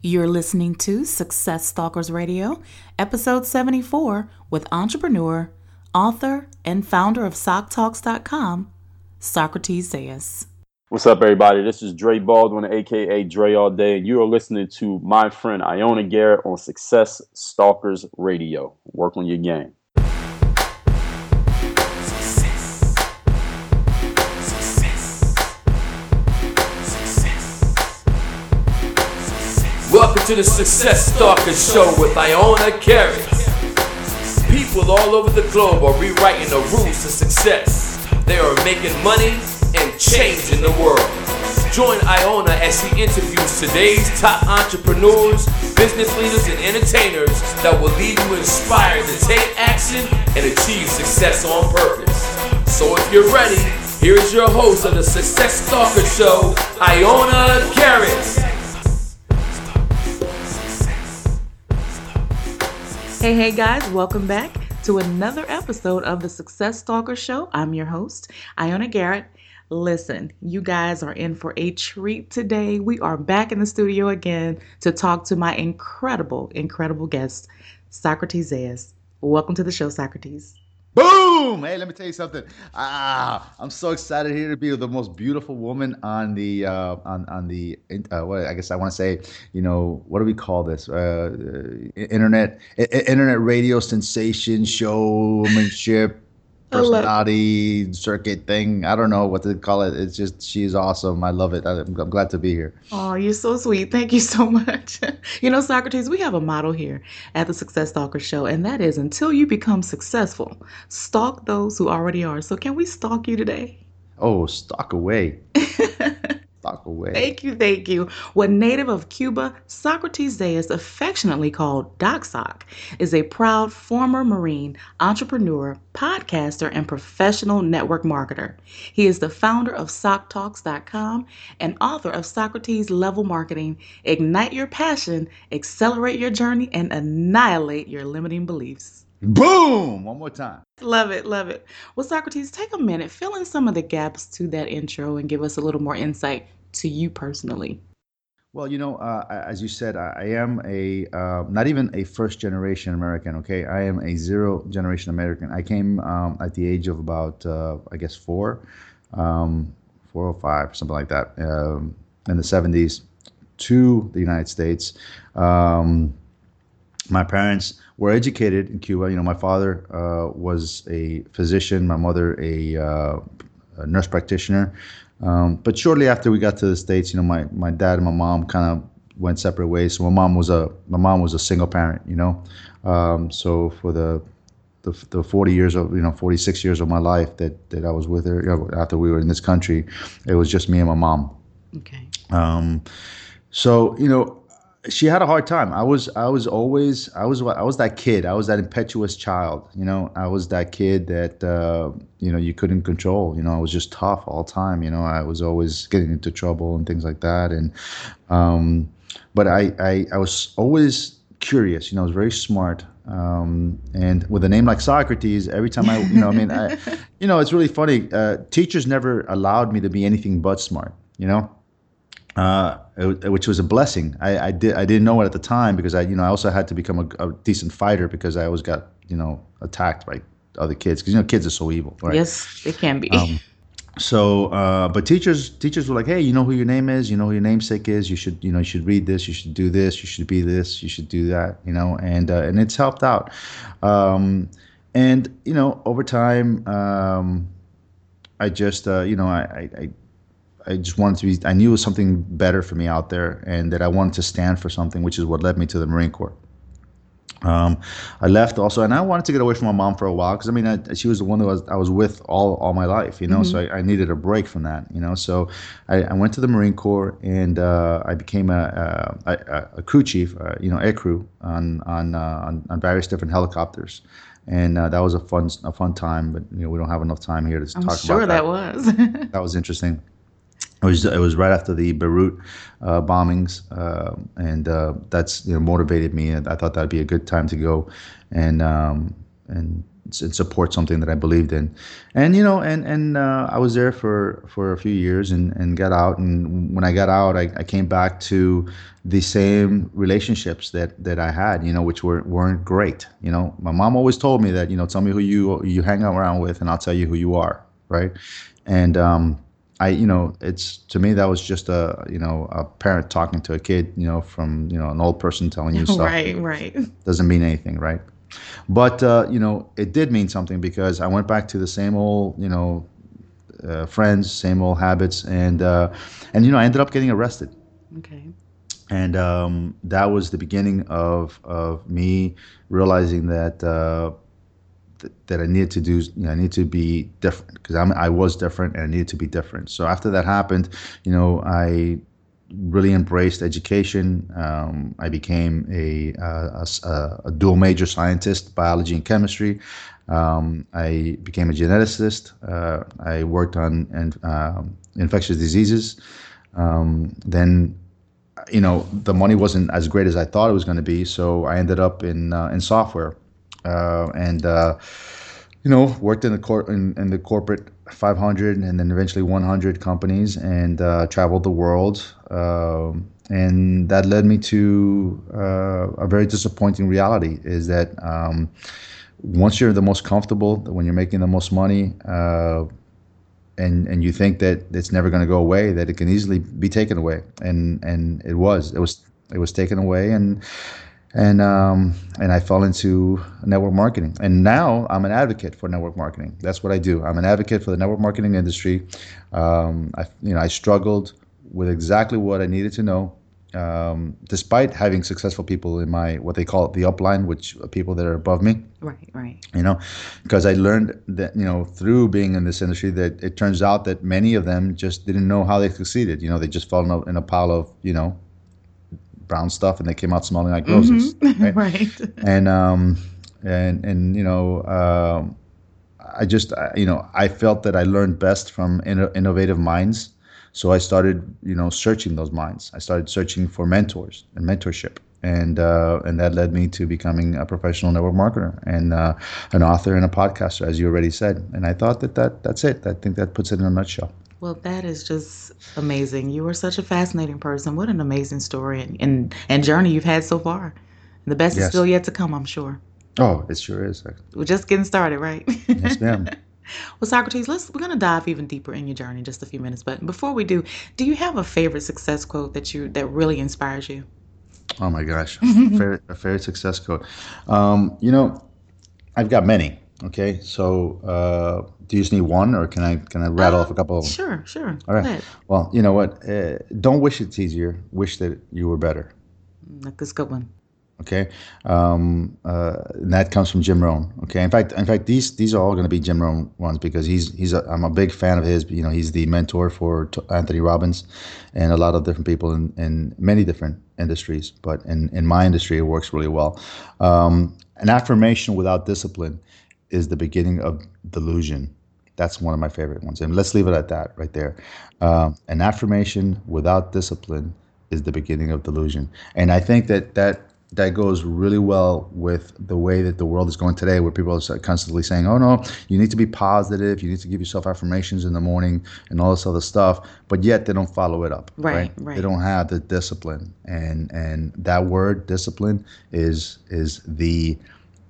[0.00, 2.62] You're listening to Success Stalkers Radio,
[3.00, 5.50] episode 74, with entrepreneur,
[5.92, 8.70] author, and founder of SocTalks.com,
[9.18, 10.46] Socrates Zayas.
[10.88, 11.64] What's up, everybody?
[11.64, 15.64] This is Dre Baldwin, aka Dre All Day, and you are listening to my friend
[15.64, 18.76] Iona Garrett on Success Stalkers Radio.
[18.92, 19.72] Work on your game.
[30.08, 33.28] Welcome to the Success Stalker Show with Iona Garrett.
[34.48, 38.00] People all over the globe are rewriting the rules to success.
[38.24, 39.36] They are making money
[39.76, 41.04] and changing the world.
[41.76, 45.44] Join Iona as she interviews today's top entrepreneurs,
[45.76, 51.44] business leaders, and entertainers that will leave you inspired to take action and achieve success
[51.44, 52.16] on purpose.
[52.64, 53.60] So if you're ready,
[54.00, 58.57] here is your host of the Success Stalker Show, Iona Garrett.
[63.20, 67.50] Hey, hey, guys, welcome back to another episode of the Success Stalker Show.
[67.52, 69.24] I'm your host, Iona Garrett.
[69.70, 72.78] Listen, you guys are in for a treat today.
[72.78, 77.48] We are back in the studio again to talk to my incredible, incredible guest,
[77.90, 78.92] Socrates Zayas.
[79.20, 80.54] Welcome to the show, Socrates.
[80.98, 81.62] Boom!
[81.62, 82.42] Hey, let me tell you something.
[82.74, 86.96] Ah, I'm so excited here to be with the most beautiful woman on the uh,
[87.04, 87.78] on on the
[88.10, 89.20] uh, what I guess I want to say.
[89.52, 90.88] You know, what do we call this?
[90.88, 91.36] Uh,
[91.94, 96.27] internet internet radio sensation showmanship
[96.70, 98.84] personality circuit thing.
[98.84, 99.94] I don't know what to call it.
[99.94, 101.24] It's just she's awesome.
[101.24, 101.66] I love it.
[101.66, 102.74] I'm, I'm glad to be here.
[102.92, 103.90] Oh, you're so sweet.
[103.90, 105.00] Thank you so much.
[105.40, 107.02] you know, Socrates, we have a motto here
[107.34, 110.56] at the Success Stalker Show, and that is until you become successful,
[110.88, 112.40] stalk those who already are.
[112.40, 113.78] So, can we stalk you today?
[114.18, 115.38] Oh, stalk away.
[116.60, 117.12] Stalk away.
[117.12, 118.08] Thank you, thank you.
[118.34, 122.66] What native of Cuba, Socrates Zayas, affectionately called Doc Sock,
[122.98, 128.56] is a proud former Marine, entrepreneur, podcaster, and professional network marketer.
[128.64, 131.26] He is the founder of SocTalks.com
[131.60, 138.04] and author of Socrates Level Marketing Ignite Your Passion, Accelerate Your Journey, and Annihilate Your
[138.04, 139.06] Limiting Beliefs.
[139.22, 140.04] Boom!
[140.04, 140.62] One more time.
[140.80, 141.66] Love it, love it.
[141.96, 145.28] Well, Socrates, take a minute, fill in some of the gaps to that intro and
[145.28, 147.80] give us a little more insight to you personally.
[148.54, 152.40] Well, you know, uh, as you said, I, am a uh, not even a first
[152.40, 153.36] generation American.
[153.36, 155.52] Okay, I am a zero generation American.
[155.52, 158.60] I came um, at the age of about, uh, I guess, four,
[159.12, 159.72] um,
[160.12, 161.94] four or five, something like that, um,
[162.26, 163.02] in the '70s,
[163.58, 164.94] to the United States.
[165.34, 166.14] Um,
[167.10, 169.10] my parents were educated in Cuba.
[169.10, 173.20] You know, my father uh, was a physician, my mother a, uh,
[173.76, 174.72] a nurse practitioner.
[175.20, 178.04] Um, but shortly after we got to the states, you know, my, my dad and
[178.04, 178.88] my mom kind of
[179.18, 179.96] went separate ways.
[179.96, 182.02] So my mom was a my mom was a single parent.
[182.06, 182.44] You know,
[182.84, 184.22] um, so for the,
[184.82, 187.90] the the 40 years of you know 46 years of my life that that I
[187.90, 189.84] was with her you know, after we were in this country,
[190.26, 191.34] it was just me and my mom.
[191.78, 192.08] Okay.
[192.30, 192.82] Um,
[193.50, 194.40] so you know,
[194.88, 195.72] she had a hard time.
[195.72, 198.24] I was I was always I was I was that kid.
[198.24, 199.68] I was that impetuous child.
[199.74, 201.90] You know, I was that kid that uh,
[202.20, 203.36] you know you couldn't control.
[203.36, 204.82] You know, I was just tough all the time.
[204.82, 207.50] You know, I was always getting into trouble and things like that.
[207.50, 207.72] And
[208.30, 208.88] um,
[209.34, 211.90] but I, I I was always curious.
[211.90, 212.84] You know, I was very smart.
[213.08, 216.78] Um, and with a name like Socrates, every time I you know I mean I,
[217.18, 218.08] you know it's really funny.
[218.12, 220.94] Uh, teachers never allowed me to be anything but smart.
[221.16, 221.50] You know
[222.38, 224.16] uh, which was a blessing.
[224.20, 226.28] I, I, did I didn't know it at the time because I you know I
[226.28, 230.06] also had to become a, a decent fighter because I always got you know attacked
[230.06, 230.22] by
[230.56, 231.96] other kids because you know kids are so evil.
[232.00, 232.14] Right?
[232.14, 233.10] Yes, they can be.
[233.10, 233.40] Um,
[233.98, 237.16] so, uh, but teachers teachers were like, hey, you know who your name is, you
[237.16, 238.08] know who your namesake is.
[238.08, 240.40] You should you know you should read this, you should do this, you should be
[240.40, 241.58] this, you should do that.
[241.64, 243.32] You know, and uh, and it's helped out.
[243.82, 244.48] Um,
[244.94, 247.48] and you know over time, um,
[248.38, 249.90] I just uh, you know I, I I
[250.76, 253.72] just wanted to be, I knew it was something better for me out there and
[253.72, 256.10] that I wanted to stand for something, which is what led me to the Marine
[256.10, 256.34] Corps.
[257.42, 257.80] Um,
[258.20, 260.34] I left also, and I wanted to get away from my mom for a while
[260.34, 262.72] because I mean, I, she was the one that was I was with all all
[262.72, 263.40] my life, you know.
[263.40, 263.50] Mm-hmm.
[263.50, 265.14] So I, I, needed a break from that, you know.
[265.14, 265.48] So
[265.88, 270.02] I, I went to the Marine Corps and uh, I became a, a, a crew
[270.02, 274.02] chief, uh, you know, air crew on on, uh, on, on various different helicopters,
[274.48, 276.32] and uh, that was a fun a fun time.
[276.32, 278.74] But you know, we don't have enough time here to I'm talk sure about that.
[278.74, 279.30] Sure, that was.
[279.30, 280.02] that was interesting.
[280.82, 282.38] It was it was right after the Beirut
[282.82, 286.30] uh, bombings, uh, and uh, that's you know motivated me.
[286.30, 287.88] And I thought that'd be a good time to go,
[288.30, 289.14] and um,
[289.48, 289.82] and
[290.22, 291.74] and support something that I believed in,
[292.14, 295.52] and you know, and and uh, I was there for for a few years and
[295.56, 298.68] and got out, and when I got out, I, I came back to
[299.04, 303.06] the same relationships that that I had, you know, which were weren't great.
[303.20, 305.82] You know, my mom always told me that, you know, tell me who you you
[305.82, 308.12] hang around with, and I'll tell you who you are, right?
[308.66, 309.38] And um,
[309.80, 313.40] I, you know, it's to me that was just a, you know, a parent talking
[313.42, 316.12] to a kid, you know, from you know an old person telling you stuff.
[316.12, 316.76] right, right.
[317.04, 318.00] Doesn't mean anything, right?
[318.68, 321.96] But uh, you know, it did mean something because I went back to the same
[321.96, 322.86] old, you know,
[323.66, 325.90] uh, friends, same old habits, and uh,
[326.34, 327.50] and you know, I ended up getting arrested,
[327.98, 328.32] Okay.
[328.90, 332.34] and um, that was the beginning of of me
[332.68, 333.62] realizing that.
[334.98, 338.36] Uh, th- that I needed to do, I need to be different because I'm, was
[338.36, 339.70] different and I needed to be different.
[339.70, 340.68] So after that happened,
[341.04, 341.98] you know, I
[342.70, 344.30] really embraced education.
[344.36, 349.60] Um, I became a, uh, a a- a dual major scientist, biology and chemistry.
[350.08, 352.32] Um, I became a geneticist.
[352.42, 356.00] Uh, I worked on in, um, infectious diseases.
[356.54, 357.74] Um, then,
[358.50, 361.04] you know, the money wasn't as great as I thought it was going to be,
[361.04, 363.16] so I ended up in uh, in software,
[363.64, 364.78] uh, and uh,
[365.64, 369.80] you know, worked in the cor- in, in the corporate 500 and then eventually 100
[369.80, 372.14] companies and uh, traveled the world.
[372.30, 378.48] Um, and that led me to uh, a very disappointing reality is that um,
[379.22, 382.64] once you're the most comfortable, when you're making the most money, uh,
[383.58, 386.38] and and you think that it's never going to go away, that it can easily
[386.38, 389.04] be taken away, and and it was, it was,
[389.34, 390.42] it was taken away, and
[391.14, 394.16] and um, and I fell into network marketing.
[394.20, 396.36] And now I'm an advocate for network marketing.
[396.40, 397.02] That's what I do.
[397.04, 398.86] I'm an advocate for the network marketing industry.
[399.32, 401.14] Um, I you know I struggled
[401.52, 403.14] with exactly what I needed to know.
[403.54, 407.94] Um, despite having successful people in my what they call the upline, which are people
[407.94, 409.38] that are above me, Right, right.
[409.54, 409.80] you know
[410.22, 413.84] because i learned that you know through being in this industry that it turns out
[413.86, 416.80] that many of them just didn't know how they succeeded you know they just fell
[416.80, 418.14] in a, in a pile of you know
[419.28, 421.54] brown stuff and they came out smelling like roses right?
[421.54, 422.00] right.
[422.24, 422.96] and um
[423.44, 425.36] and and you know um
[426.20, 430.10] i just I- you know i felt that i learned best from inno- innovative minds.
[430.52, 432.70] So i started you know searching those minds.
[432.74, 434.96] I started searching for mentors and mentorship.
[435.22, 439.14] And uh, and that led me to becoming a professional network marketer and uh,
[439.52, 441.36] an author and a podcaster as you already said.
[441.54, 442.86] And i thought that, that that's it.
[442.86, 444.10] I think that puts it in a nutshell
[444.40, 446.30] Well, that is just amazing.
[446.30, 447.74] You are such a fascinating person.
[447.76, 450.74] What an amazing story and, and, and journey you've had so far.
[451.26, 452.80] The best is still yet to come, I'm sure.
[453.18, 454.04] oh it sure is
[454.34, 455.44] We're just getting started, right?
[455.68, 456.28] yes ma'am
[457.00, 459.60] Well, Socrates, let's we're gonna dive even deeper in your journey in just a few
[459.60, 459.82] minutes.
[459.82, 460.64] But before we do,
[460.96, 464.04] do you have a favorite success quote that you that really inspires you?
[464.80, 467.06] Oh my gosh, a fair success quote.
[467.46, 468.42] Um, you know,
[469.16, 469.78] I've got many.
[470.04, 473.70] Okay, so uh, do you just need one, or can I can I rattle off
[473.70, 474.12] a couple of them?
[474.12, 474.78] Sure, sure.
[474.86, 475.20] All right.
[475.48, 476.22] Well, you know what?
[476.28, 477.76] Uh, don't wish it's easier.
[477.90, 479.12] Wish that you were better.
[479.68, 480.48] Mm, That's a good one.
[481.00, 481.28] Okay,
[481.64, 484.12] um, uh, and that comes from Jim Rohn.
[484.24, 486.78] Okay, in fact, in fact, these these are all going to be Jim Rohn ones
[486.78, 488.68] because he's he's a, I'm a big fan of his.
[488.70, 491.04] You know, he's the mentor for T- Anthony Robbins
[491.54, 494.50] and a lot of different people in, in many different industries.
[494.50, 496.60] But in in my industry, it works really well.
[497.00, 499.38] Um, an affirmation without discipline
[499.90, 501.74] is the beginning of delusion.
[502.16, 504.56] That's one of my favorite ones, and let's leave it at that right there.
[505.00, 507.54] Um, an affirmation without discipline
[507.90, 510.40] is the beginning of delusion, and I think that that
[510.72, 514.34] that goes really well with the way that the world is going today, where people
[514.34, 517.02] are constantly saying, "Oh no, you need to be positive.
[517.02, 520.44] You need to give yourself affirmations in the morning and all this other stuff," but
[520.44, 521.50] yet they don't follow it up.
[521.56, 522.16] Right, right.
[522.16, 527.56] They don't have the discipline, and and that word discipline is is the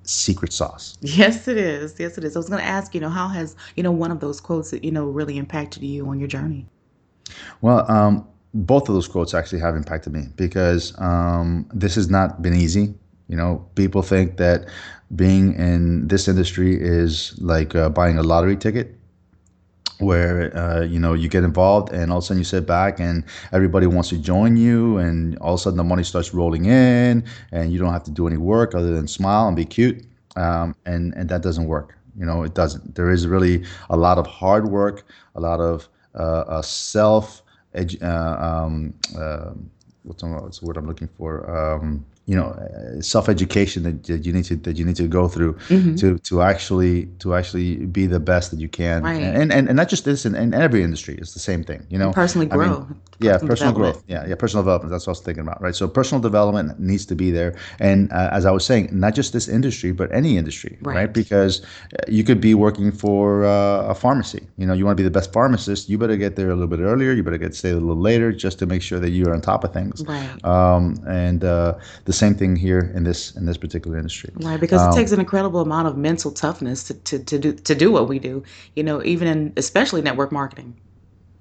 [0.09, 0.97] secret sauce.
[1.01, 1.99] Yes, it is.
[1.99, 2.35] Yes, it is.
[2.35, 4.71] I was going to ask, you know, how has you know one of those quotes
[4.71, 6.67] that you know really impacted you on your journey?
[7.61, 12.41] Well, um, both of those quotes actually have impacted me because um, this has not
[12.43, 12.95] been easy.
[13.29, 14.67] You know, people think that
[15.15, 18.98] being in this industry is like uh, buying a lottery ticket
[19.99, 23.01] where uh, you know you get involved and all of a sudden you sit back
[23.01, 26.67] and everybody wants to join you and all of a sudden the money starts rolling
[26.67, 30.05] in and you don't have to do any work other than smile and be cute
[30.37, 34.19] um, and and that doesn't work you know it doesn't there is really a lot
[34.19, 37.43] of hard work a lot of uh, uh, self
[37.75, 39.53] edu- uh, um, uh,
[40.09, 41.49] what's, what's the word I'm looking for?
[41.51, 45.09] Um, you know uh, self education that, that you need to that you need to
[45.19, 45.95] go through Mm-hmm.
[46.01, 49.23] to to actually to actually be the best that you can Right.
[49.41, 51.99] and, and and not just this in, in every industry it's the same thing you
[52.03, 52.87] know Personally I mean, grow.
[53.27, 55.75] yeah Personal personal growth yeah yeah personal development that's what I was thinking about right
[55.81, 57.51] so personal development needs to be there
[57.89, 61.13] and uh, as I was saying not just this industry but any industry right, Right.
[61.23, 63.23] because uh, you could be working for
[63.57, 66.33] uh, a pharmacy you know you want to be the best pharmacist you better get
[66.39, 68.83] there a little bit earlier you better get stay a little later just to make
[68.89, 70.39] sure that you're on top of things Right.
[70.55, 70.83] um,
[71.25, 71.73] and uh,
[72.05, 74.31] the same thing here in this in this particular industry.
[74.49, 77.53] Right, because Um, it takes an incredible amount of mental toughness to, to, to do
[77.69, 78.43] to do what we do.
[78.77, 80.75] You know, even in especially network marketing.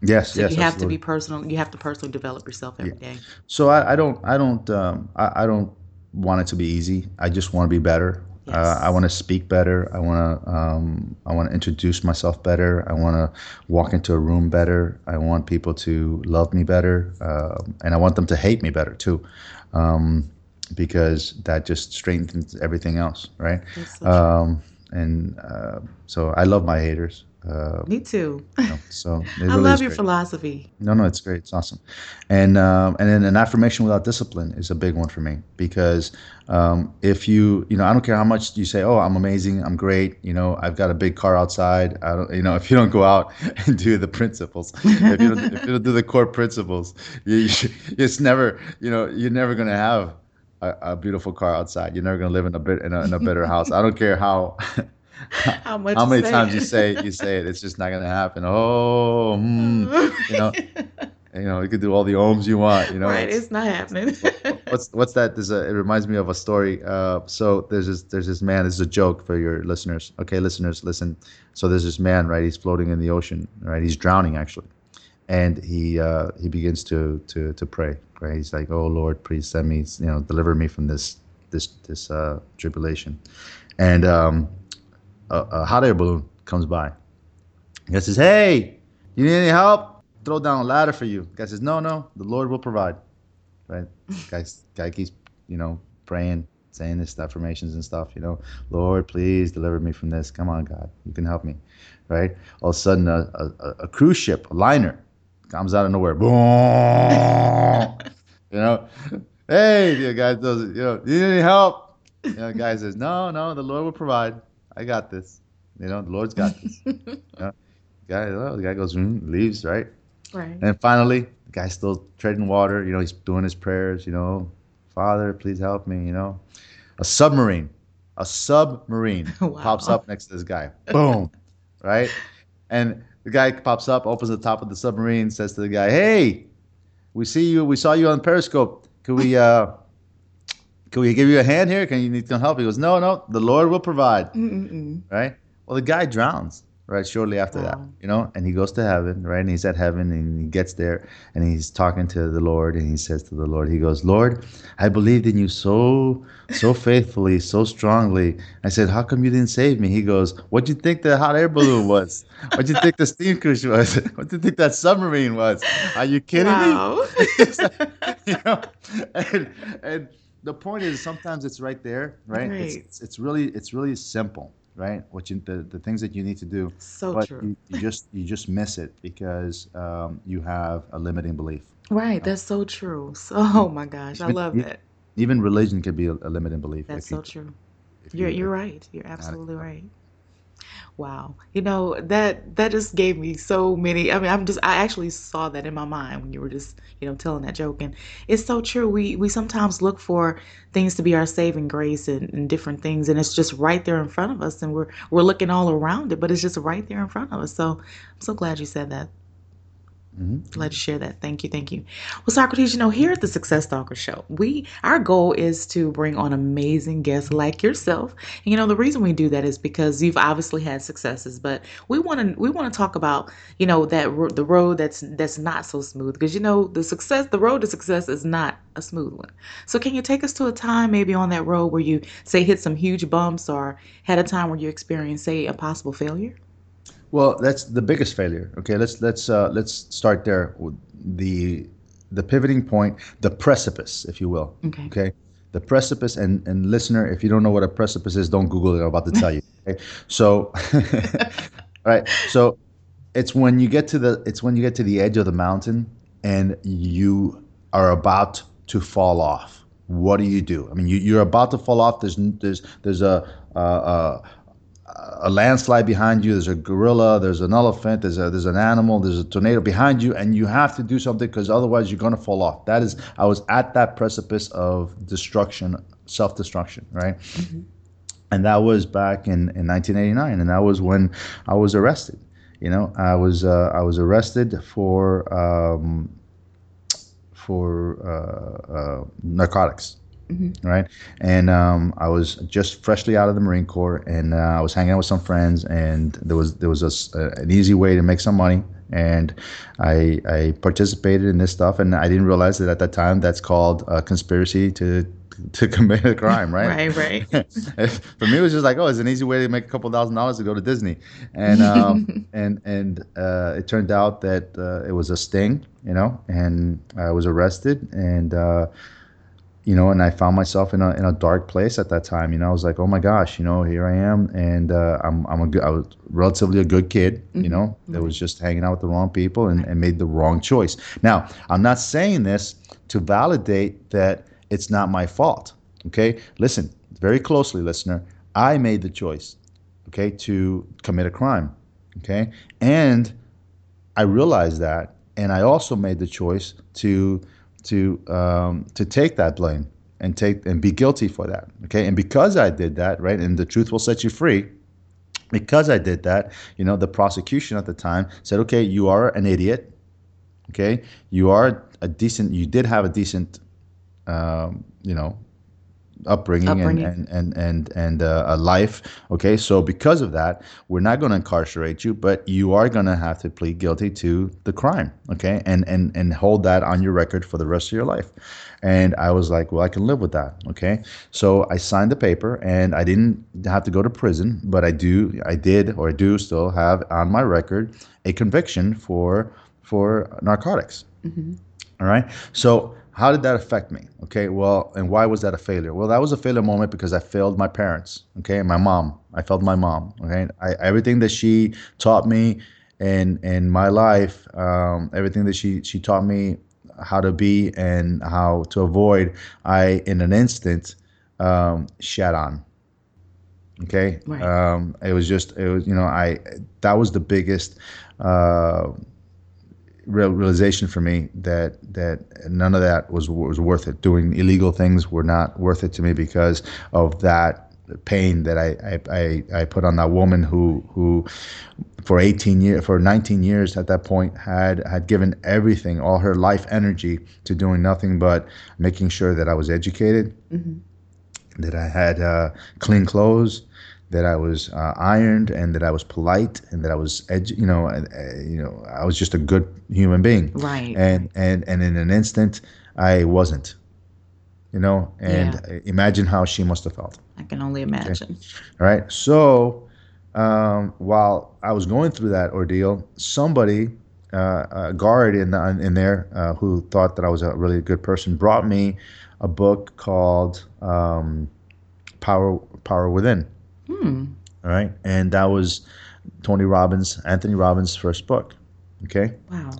[0.01, 1.45] Yes, So yes, you have to be personal.
[1.51, 3.17] You have to personally develop yourself every day.
[3.47, 5.71] So I, I don't I don't um, I, I don't
[6.13, 7.07] want it to be easy.
[7.19, 8.23] I just want to be better.
[8.45, 8.55] Yes.
[8.55, 9.89] Uh, I want to speak better.
[9.93, 12.85] I want to um, I want to introduce myself better.
[12.87, 14.99] I want to walk into a room better.
[15.07, 18.69] I want people to love me better, uh, and I want them to hate me
[18.69, 19.17] better too,
[19.73, 20.29] um,
[20.75, 23.61] because that just strengthens everything else, right?
[23.75, 24.31] That's so true.
[24.31, 27.25] Um, and uh, so I love my haters.
[27.47, 28.45] Uh, Me too.
[28.57, 29.95] you know, so it I really love your great.
[29.95, 30.73] philosophy.
[30.79, 31.37] No, no, it's great.
[31.37, 31.79] It's awesome,
[32.29, 36.11] and um, and then an affirmation without discipline is a big one for me because
[36.49, 39.63] um, if you you know I don't care how much you say oh I'm amazing
[39.63, 42.69] I'm great you know I've got a big car outside I don't you know if
[42.69, 43.31] you don't go out
[43.67, 46.93] and do the principles if you don't, if you don't do the core principles
[47.25, 50.13] you, you, it's never you know you're never gonna have
[50.61, 53.13] a, a beautiful car outside you're never gonna live in a bit in a, in
[53.13, 54.57] a better house I don't care how.
[55.63, 55.95] How much?
[55.97, 56.55] How many say times it.
[56.55, 57.47] you say you say it?
[57.47, 58.43] It's just not gonna happen.
[58.45, 59.87] Oh, hmm,
[60.29, 60.51] you know,
[61.33, 62.91] you know, you could do all the ohms you want.
[62.93, 64.15] You know, right, it's- it's not happening.
[64.69, 65.35] what's what's that?
[65.35, 65.67] There's a.
[65.67, 66.83] It reminds me of a story.
[66.85, 68.65] Uh, so there's this there's this man.
[68.65, 70.13] This is a joke for your listeners.
[70.19, 71.17] Okay, listeners, listen.
[71.53, 72.43] So there's this man, right?
[72.43, 73.81] He's floating in the ocean, right?
[73.81, 74.67] He's drowning actually,
[75.29, 77.97] and he uh, he begins to to to pray.
[78.19, 78.37] Right?
[78.37, 81.17] He's like, "Oh Lord, please send me, you know, deliver me from this
[81.49, 83.19] this this uh, tribulation,"
[83.77, 84.47] and um,
[85.29, 86.91] a, a hot air balloon comes by.
[87.91, 88.79] Guy says, "Hey,
[89.15, 90.03] you need any help?
[90.25, 92.95] Throw down a ladder for you." Guy says, "No, no, the Lord will provide."
[93.67, 93.85] Right?
[94.31, 95.11] guy, guy keeps,
[95.47, 98.09] you know, praying, saying this affirmations and stuff.
[98.15, 100.31] You know, Lord, please deliver me from this.
[100.31, 101.55] Come on, God, you can help me.
[102.07, 102.35] Right?
[102.61, 105.03] All of a sudden, a, a, a cruise ship, a liner,
[105.49, 106.15] comes out of nowhere.
[106.15, 106.31] Boom!
[108.51, 108.87] you know,
[109.47, 110.75] hey, the guy does it.
[110.75, 111.95] You know, you need any help?
[112.23, 114.41] You know, the guy says, "No, no, the Lord will provide.
[114.75, 115.41] I got this."
[115.79, 116.81] You know, the Lord's got this.
[116.85, 117.51] you know,
[118.07, 119.87] guy, well, the guy goes, mm, leaves, right?
[120.33, 120.57] right.
[120.61, 122.83] And finally, the guy's still treading water.
[122.83, 124.05] You know, he's doing his prayers.
[124.05, 124.51] You know,
[124.93, 126.05] Father, please help me.
[126.05, 126.39] You know,
[126.99, 127.69] a submarine,
[128.17, 129.59] a submarine Wow.
[129.61, 130.71] pops up next to this guy.
[130.91, 131.31] Boom,
[131.83, 132.09] right?
[132.69, 135.89] And the guy pops up, opens the top of the submarine, says to the guy,
[135.89, 136.45] "Hey,
[137.13, 137.65] we see you.
[137.65, 138.87] We saw you on Periscope.
[139.03, 139.67] Can we, uh,
[140.91, 141.85] can we give you a hand here?
[141.85, 143.25] Can you need some help?" He goes, "No, no.
[143.27, 145.01] The Lord will provide." Mm-mm-mm.
[145.11, 145.35] right?
[145.65, 149.23] Well, the guy drowns right shortly after that, you know, and he goes to heaven,
[149.23, 149.39] right?
[149.41, 152.89] And he's at heaven and he gets there and he's talking to the Lord and
[152.89, 154.45] he says to the Lord, he goes, Lord,
[154.79, 158.37] I believed in you so, so faithfully, so strongly.
[158.63, 159.89] I said, How come you didn't save me?
[159.89, 162.25] He goes, what do you think the hot air balloon was?
[162.53, 163.95] What do you think the steam cruise was?
[164.15, 165.63] What do you think that submarine was?
[165.95, 166.73] Are you kidding me?
[166.73, 167.05] Wow.
[168.25, 168.61] you know,
[169.15, 169.53] and,
[169.83, 170.09] and
[170.43, 172.53] the point is sometimes it's right there, right?
[172.57, 172.85] It's, Right.
[172.85, 175.03] it's it's really it's really simple, right?
[175.11, 177.41] What you the, the things that you need to do, so but true.
[177.41, 181.63] you, you just you just miss it because um, you have a limiting belief.
[181.89, 182.23] Right.
[182.23, 183.13] That's so true.
[183.15, 184.81] So, oh my gosh, I love that.
[185.15, 186.85] Even religion can be a, a limiting belief.
[186.87, 187.53] That's if you- so true.
[188.13, 188.87] You're you're right.
[188.93, 189.83] You're absolutely right.
[190.97, 191.35] Wow.
[191.53, 195.11] You know, that that just gave me so many I mean, I'm just I actually
[195.11, 197.95] saw that in my mind when you were just, you know, telling that joke and
[198.27, 198.89] it's so true.
[198.89, 200.39] We we sometimes look for
[200.73, 204.01] things to be our saving grace and, and different things and it's just right there
[204.01, 206.87] in front of us and we're we're looking all around it, but it's just right
[206.87, 207.53] there in front of us.
[207.53, 209.09] So, I'm so glad you said that.
[210.19, 210.49] Mhm.
[210.51, 211.21] Glad you shared that.
[211.21, 211.83] Thank you, thank you.
[212.25, 215.91] Well, Socrates, you know, here at the Success Stalker Show, we our goal is to
[215.91, 218.15] bring on amazing guests like yourself.
[218.43, 221.63] And you know, the reason we do that is because you've obviously had successes, but
[221.87, 225.03] we want to we want to talk about you know that ro- the road that's
[225.17, 228.57] that's not so smooth because you know the success the road to success is not
[228.75, 229.29] a smooth one.
[229.67, 232.43] So can you take us to a time maybe on that road where you say
[232.43, 236.35] hit some huge bumps or had a time where you experienced say a possible failure?
[237.11, 238.51] Well, that's the biggest failure.
[238.57, 240.55] Okay, let's let's uh, let's start there.
[241.03, 241.67] The
[242.11, 244.55] the pivoting point, the precipice, if you will.
[244.65, 244.85] Okay.
[244.85, 245.11] Okay.
[245.53, 248.75] The precipice, and and listener, if you don't know what a precipice is, don't Google
[248.75, 248.81] it.
[248.81, 249.41] I'm about to tell you.
[249.67, 249.83] Okay.
[250.07, 250.81] So, all
[251.83, 252.07] right.
[252.29, 252.57] So,
[253.15, 255.33] it's when you get to the it's when you get to the edge of the
[255.33, 255.89] mountain
[256.23, 260.69] and you are about to fall off, what do you do?
[260.71, 261.99] I mean, you, you're about to fall off.
[261.99, 264.23] There's there's there's a, a, a
[265.21, 266.33] a landslide behind you.
[266.33, 267.19] There's a gorilla.
[267.19, 268.01] There's an elephant.
[268.01, 268.99] There's a there's an animal.
[268.99, 272.17] There's a tornado behind you, and you have to do something because otherwise you're gonna
[272.17, 272.65] fall off.
[272.65, 277.17] That is, I was at that precipice of destruction, self destruction, right?
[277.19, 277.61] Mm-hmm.
[278.31, 281.11] And that was back in, in 1989, and that was when
[281.47, 282.19] I was arrested.
[282.59, 286.09] You know, I was uh, I was arrested for um,
[287.33, 289.96] for uh, uh, narcotics.
[290.29, 290.67] Mm-hmm.
[290.67, 290.87] Right,
[291.21, 294.73] and um, I was just freshly out of the Marine Corps, and uh, I was
[294.73, 298.01] hanging out with some friends, and there was there was a, an easy way to
[298.01, 299.33] make some money, and
[299.79, 303.39] I I participated in this stuff, and I didn't realize that at that time that's
[303.39, 305.05] called a conspiracy to
[305.53, 306.95] to commit a crime, right?
[306.95, 307.51] right, right.
[308.19, 309.89] For me, it was just like, oh, it's an easy way to make a couple
[309.91, 310.97] thousand dollars to go to Disney,
[311.33, 315.93] and um, and and uh, it turned out that uh, it was a sting, you
[315.93, 318.67] know, and I was arrested, and uh,
[319.67, 322.31] you know, and I found myself in a in a dark place at that time.
[322.31, 324.97] You know, I was like, oh my gosh, you know, here I am, and uh,
[325.03, 327.15] I'm I'm a good, I was relatively a good kid.
[327.15, 327.43] Mm-hmm.
[327.43, 330.05] You know, that was just hanging out with the wrong people and, and made the
[330.05, 330.77] wrong choice.
[331.03, 332.55] Now, I'm not saying this
[332.87, 335.51] to validate that it's not my fault.
[335.87, 338.01] Okay, listen very closely, listener.
[338.35, 339.35] I made the choice,
[339.89, 341.53] okay, to commit a crime.
[341.97, 342.31] Okay,
[342.61, 343.11] and
[343.97, 347.21] I realized that, and I also made the choice to
[347.67, 349.67] to um, to take that blame
[349.99, 351.49] and take and be guilty for that.
[351.65, 354.49] Okay, and because I did that, right, and the truth will set you free.
[355.29, 359.09] Because I did that, you know, the prosecution at the time said, "Okay, you are
[359.09, 359.73] an idiot.
[360.51, 362.33] Okay, you are a decent.
[362.33, 363.39] You did have a decent,
[364.07, 365.17] um, you know,
[366.05, 366.85] upbringing, upbringing.
[366.85, 368.81] and and and and, uh, a life.
[369.11, 372.85] Okay, so because of that, we're not going to incarcerate you, but you are going
[372.85, 374.91] to have to plead guilty to the crime.
[375.11, 378.11] Okay, and and and hold that on your record for the rest of your life.
[378.63, 380.35] And I was like, well, I can live with that.
[380.47, 384.63] Okay, so I signed the paper, and I didn't have to go to prison, but
[384.63, 387.73] I do, I did, or I do still have on my record
[388.05, 390.85] a conviction for for narcotics.
[391.05, 391.33] Mm-hmm.
[391.79, 393.81] All right, so how did that affect me?
[394.05, 395.71] Okay, well, and why was that a failure?
[395.71, 398.05] Well, that was a failure moment because I failed my parents.
[398.19, 398.97] Okay, my mom.
[399.13, 399.93] I failed my mom.
[400.03, 402.41] Okay, I, everything that she taught me
[402.79, 406.37] in in my life, um, everything that she she taught me
[406.83, 409.13] how to be and how to avoid,
[409.45, 410.73] I in an instant
[411.19, 412.43] um, shat on.
[413.61, 414.23] Okay, right.
[414.23, 416.17] um, it was just it was you know I
[416.61, 417.59] that was the biggest.
[417.99, 418.71] Uh,
[419.87, 423.81] real realization for me that that none of that was was worth it.
[423.81, 427.51] Doing illegal things were not worth it to me because of that
[427.85, 431.05] pain that I I, I, I put on that woman who who
[431.83, 436.15] for 18 years for 19 years at that point had had given everything all her
[436.15, 438.27] life energy to doing nothing but
[438.59, 440.57] making sure that I was educated mm-hmm.
[441.41, 443.43] that I had uh, clean clothes
[443.89, 447.37] that I was uh, ironed and that I was polite and that I was, edu-
[447.37, 447.81] you know, uh,
[448.21, 450.31] you know, I was just a good human being.
[450.33, 450.75] Right.
[450.75, 452.41] And and and in an instant,
[452.75, 453.55] I wasn't.
[454.53, 455.59] You know, and yeah.
[455.65, 456.97] imagine how she must have felt.
[457.17, 457.91] I can only imagine.
[458.01, 458.15] Okay.
[458.59, 458.91] All right.
[458.91, 459.67] So
[460.15, 463.69] um, while I was going through that ordeal, somebody,
[464.13, 467.61] uh, a guard in the, in there uh, who thought that I was a really
[467.61, 468.77] good person, brought me
[469.21, 471.29] a book called um,
[471.99, 473.27] Power Power Within
[473.67, 474.05] Hmm.
[474.43, 475.67] All right, and that was
[476.23, 478.35] Tony Robbins, Anthony Robbins' first book.
[478.85, 479.13] Okay.
[479.29, 479.51] Wow.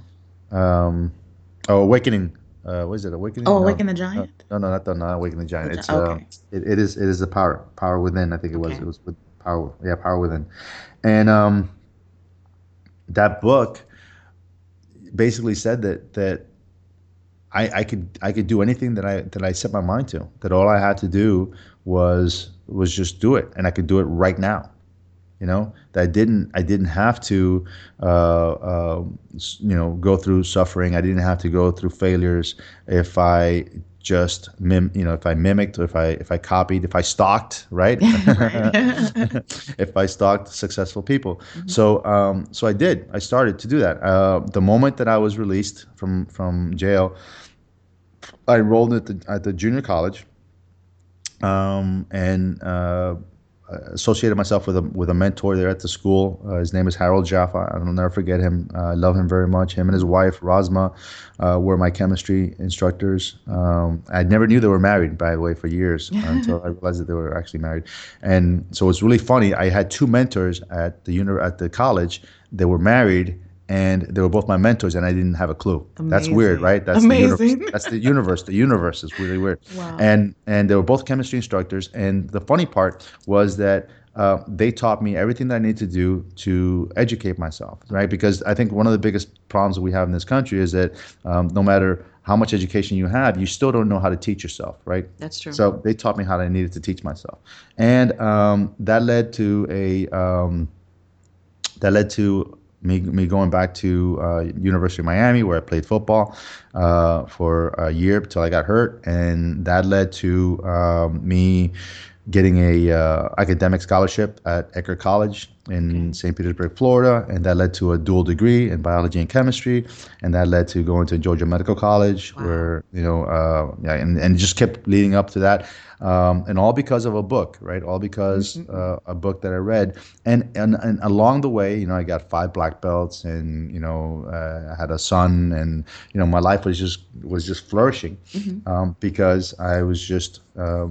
[0.51, 1.11] Um,
[1.67, 2.35] oh, Awakening.
[2.65, 3.13] Uh, what is it?
[3.13, 3.47] Awakening.
[3.47, 4.43] Oh, Awaken no, the Giant.
[4.51, 5.73] No, no, not the not Awaken the Giant.
[5.73, 6.23] It's okay.
[6.23, 8.33] uh, it, it is it is the power power within.
[8.33, 8.81] I think it was okay.
[8.81, 9.73] it was with power.
[9.83, 10.45] Yeah, power within,
[11.03, 11.69] and um,
[13.09, 13.81] that book
[15.15, 16.45] basically said that that
[17.53, 20.27] I, I could I could do anything that I that I set my mind to.
[20.41, 21.53] That all I had to do
[21.85, 24.69] was was just do it, and I could do it right now.
[25.39, 27.65] You know that I didn't I didn't have to
[28.01, 29.03] uh, uh,
[29.59, 30.95] you know go through suffering.
[30.95, 32.55] I didn't have to go through failures
[32.87, 33.65] if I
[34.07, 37.67] just mim you know if I mimicked if I if I copied if I stalked
[37.69, 37.99] right,
[39.77, 41.35] if I stalked successful people.
[41.35, 41.67] Mm-hmm.
[41.67, 43.07] So um, so I did.
[43.13, 44.01] I started to do that.
[44.01, 47.15] Uh, the moment that I was released from from jail,
[48.47, 50.25] I enrolled at the at the junior college
[51.41, 53.15] um, and uh,
[53.69, 56.41] associated myself with a with a mentor there at the school.
[56.47, 57.69] Uh, his name is Harold Jaffa.
[57.73, 58.69] I'll never forget him.
[58.73, 59.73] Uh, I love him very much.
[59.73, 60.95] Him and his wife Rosma
[61.39, 63.37] uh, were my chemistry instructors.
[63.47, 67.01] Um, I never knew they were married, by the way, for years until I realized
[67.01, 67.83] that they were actually married.
[68.21, 69.53] And so it's really funny.
[69.53, 72.21] I had two mentors at the uni- at the college.
[72.51, 75.85] They were married and they were both my mentors, and I didn't have a clue.
[75.99, 76.85] That's weird, right?
[76.85, 77.37] That's Amazing.
[77.37, 77.71] The universe.
[77.71, 78.43] That's the universe.
[78.43, 79.59] The universe is really weird.
[79.75, 79.97] Wow.
[79.99, 81.89] And and they were both chemistry instructors.
[81.89, 85.85] And the funny part was that uh, they taught me everything that I need to
[85.85, 88.09] do to educate myself, right?
[88.09, 90.71] Because I think one of the biggest problems that we have in this country is
[90.71, 90.93] that
[91.25, 94.41] um, no matter how much education you have, you still don't know how to teach
[94.41, 95.07] yourself, right?
[95.19, 95.51] That's true.
[95.51, 97.39] So they taught me how I needed to teach myself,
[97.77, 100.67] and um, that led to a um,
[101.79, 105.85] that led to me me going back to uh, University of Miami where I played
[105.85, 106.35] football
[106.73, 111.73] uh, for a year till I got hurt, and that led to um, me
[112.29, 116.35] getting a uh, academic scholarship at Eckerd College in St.
[116.35, 119.85] Petersburg, Florida, and that led to a dual degree in biology and chemistry,
[120.21, 122.45] and that led to going to Georgia Medical College, Wow.
[122.45, 125.67] where you know, uh, yeah, and, and just kept leading up to that,
[126.01, 127.83] um, and all because of a book, right?
[127.83, 131.87] All because uh, a book that I read, and, and and along the way, you
[131.87, 135.83] know, I got five black belts, and you know, uh, I had a son, and
[136.13, 138.17] you know, my life was just was just flourishing
[138.65, 140.87] um, because I was just uh,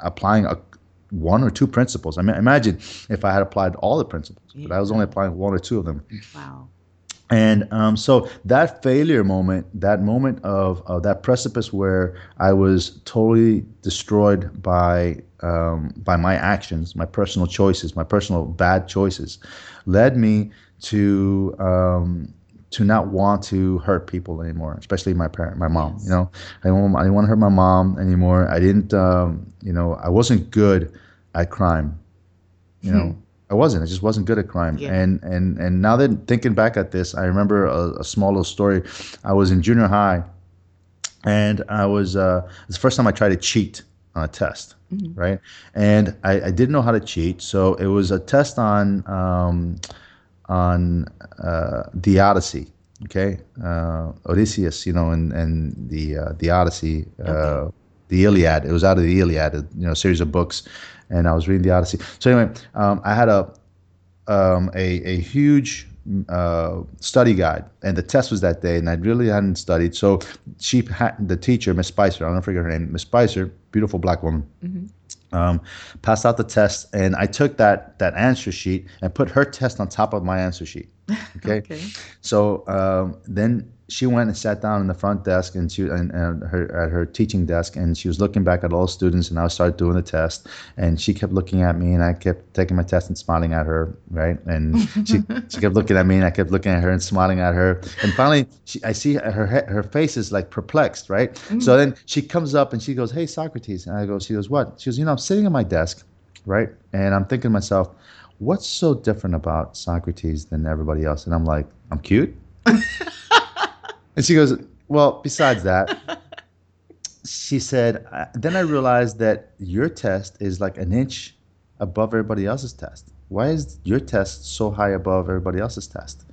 [0.00, 0.56] applying a
[1.10, 2.18] one or two principles.
[2.18, 5.36] I mean, imagine if I had applied all the principles, but I was only applying
[5.36, 6.04] one or two of them.
[6.34, 6.68] wow.
[7.30, 13.00] And um, so that failure moment, that moment of, of that precipice where I was
[13.04, 19.38] totally destroyed by um, by my actions, my personal choices, my personal bad choices,
[19.86, 22.34] led me to um,
[22.70, 25.94] to not want to hurt people anymore, especially my parent, my mom.
[25.94, 26.04] Yes.
[26.04, 26.30] You know,
[26.62, 28.48] I didn't, I didn't want to hurt my mom anymore.
[28.48, 30.92] I didn't, um, you know, I wasn't good
[31.34, 31.98] at crime.
[32.82, 33.16] You know,
[33.50, 33.82] I wasn't.
[33.82, 34.78] I just wasn't good at crime.
[34.78, 34.92] Yeah.
[34.94, 38.44] And and and now that thinking back at this, I remember a, a small little
[38.44, 38.82] story.
[39.22, 40.22] I was in junior high,
[41.24, 43.82] and I was uh, it's the first time I tried to cheat
[44.14, 44.76] on a test,
[45.14, 45.40] right?
[45.74, 49.76] And I, I didn't know how to cheat, so it was a test on um,
[50.50, 51.06] on
[51.42, 52.66] uh, the Odyssey.
[53.04, 57.70] Okay, uh, Odysseus, you know, and and the uh, the Odyssey, uh,
[58.08, 58.66] the Iliad.
[58.66, 60.64] It was out of the Iliad, you know, a series of books,
[61.08, 61.98] and I was reading the Odyssey.
[62.18, 63.50] So anyway, um, I had a
[64.26, 65.88] um, a, a huge
[66.28, 69.94] uh, study guide, and the test was that day, and I really hadn't studied.
[69.94, 70.20] So
[70.58, 74.22] she had the teacher, Miss Spicer, I don't forget her name, Miss Spicer, beautiful black
[74.22, 74.46] woman,
[75.32, 75.60] um,
[76.02, 79.80] passed out the test, and I took that that answer sheet and put her test
[79.80, 80.90] on top of my answer sheet.
[81.36, 81.58] Okay.
[81.58, 81.80] Okay.
[82.20, 86.10] So um, then she went and sat down in the front desk and she and,
[86.12, 89.30] and her at her teaching desk and she was looking back at all the students
[89.30, 92.54] and I started doing the test and she kept looking at me and I kept
[92.54, 94.38] taking my test and smiling at her right?
[94.46, 97.40] And she she kept looking at me and I kept looking at her and smiling
[97.40, 97.80] at her.
[98.02, 101.34] And finally she, I see her her face is like perplexed right?
[101.34, 101.60] Mm-hmm.
[101.60, 103.86] So then she comes up and she goes hey Socrates.
[103.86, 104.80] And I go she goes what?
[104.80, 106.06] She goes you know I'm sitting at my desk
[106.46, 106.70] right?
[106.92, 107.90] And I'm thinking to myself
[108.38, 111.26] what's so different about Socrates than everybody else?
[111.26, 112.34] And I'm like I'm cute
[114.20, 114.52] and she goes,
[114.88, 115.96] Well, besides that,
[117.24, 121.34] she said, Then I realized that your test is like an inch
[121.78, 123.14] above everybody else's test.
[123.28, 126.26] Why is your test so high above everybody else's test?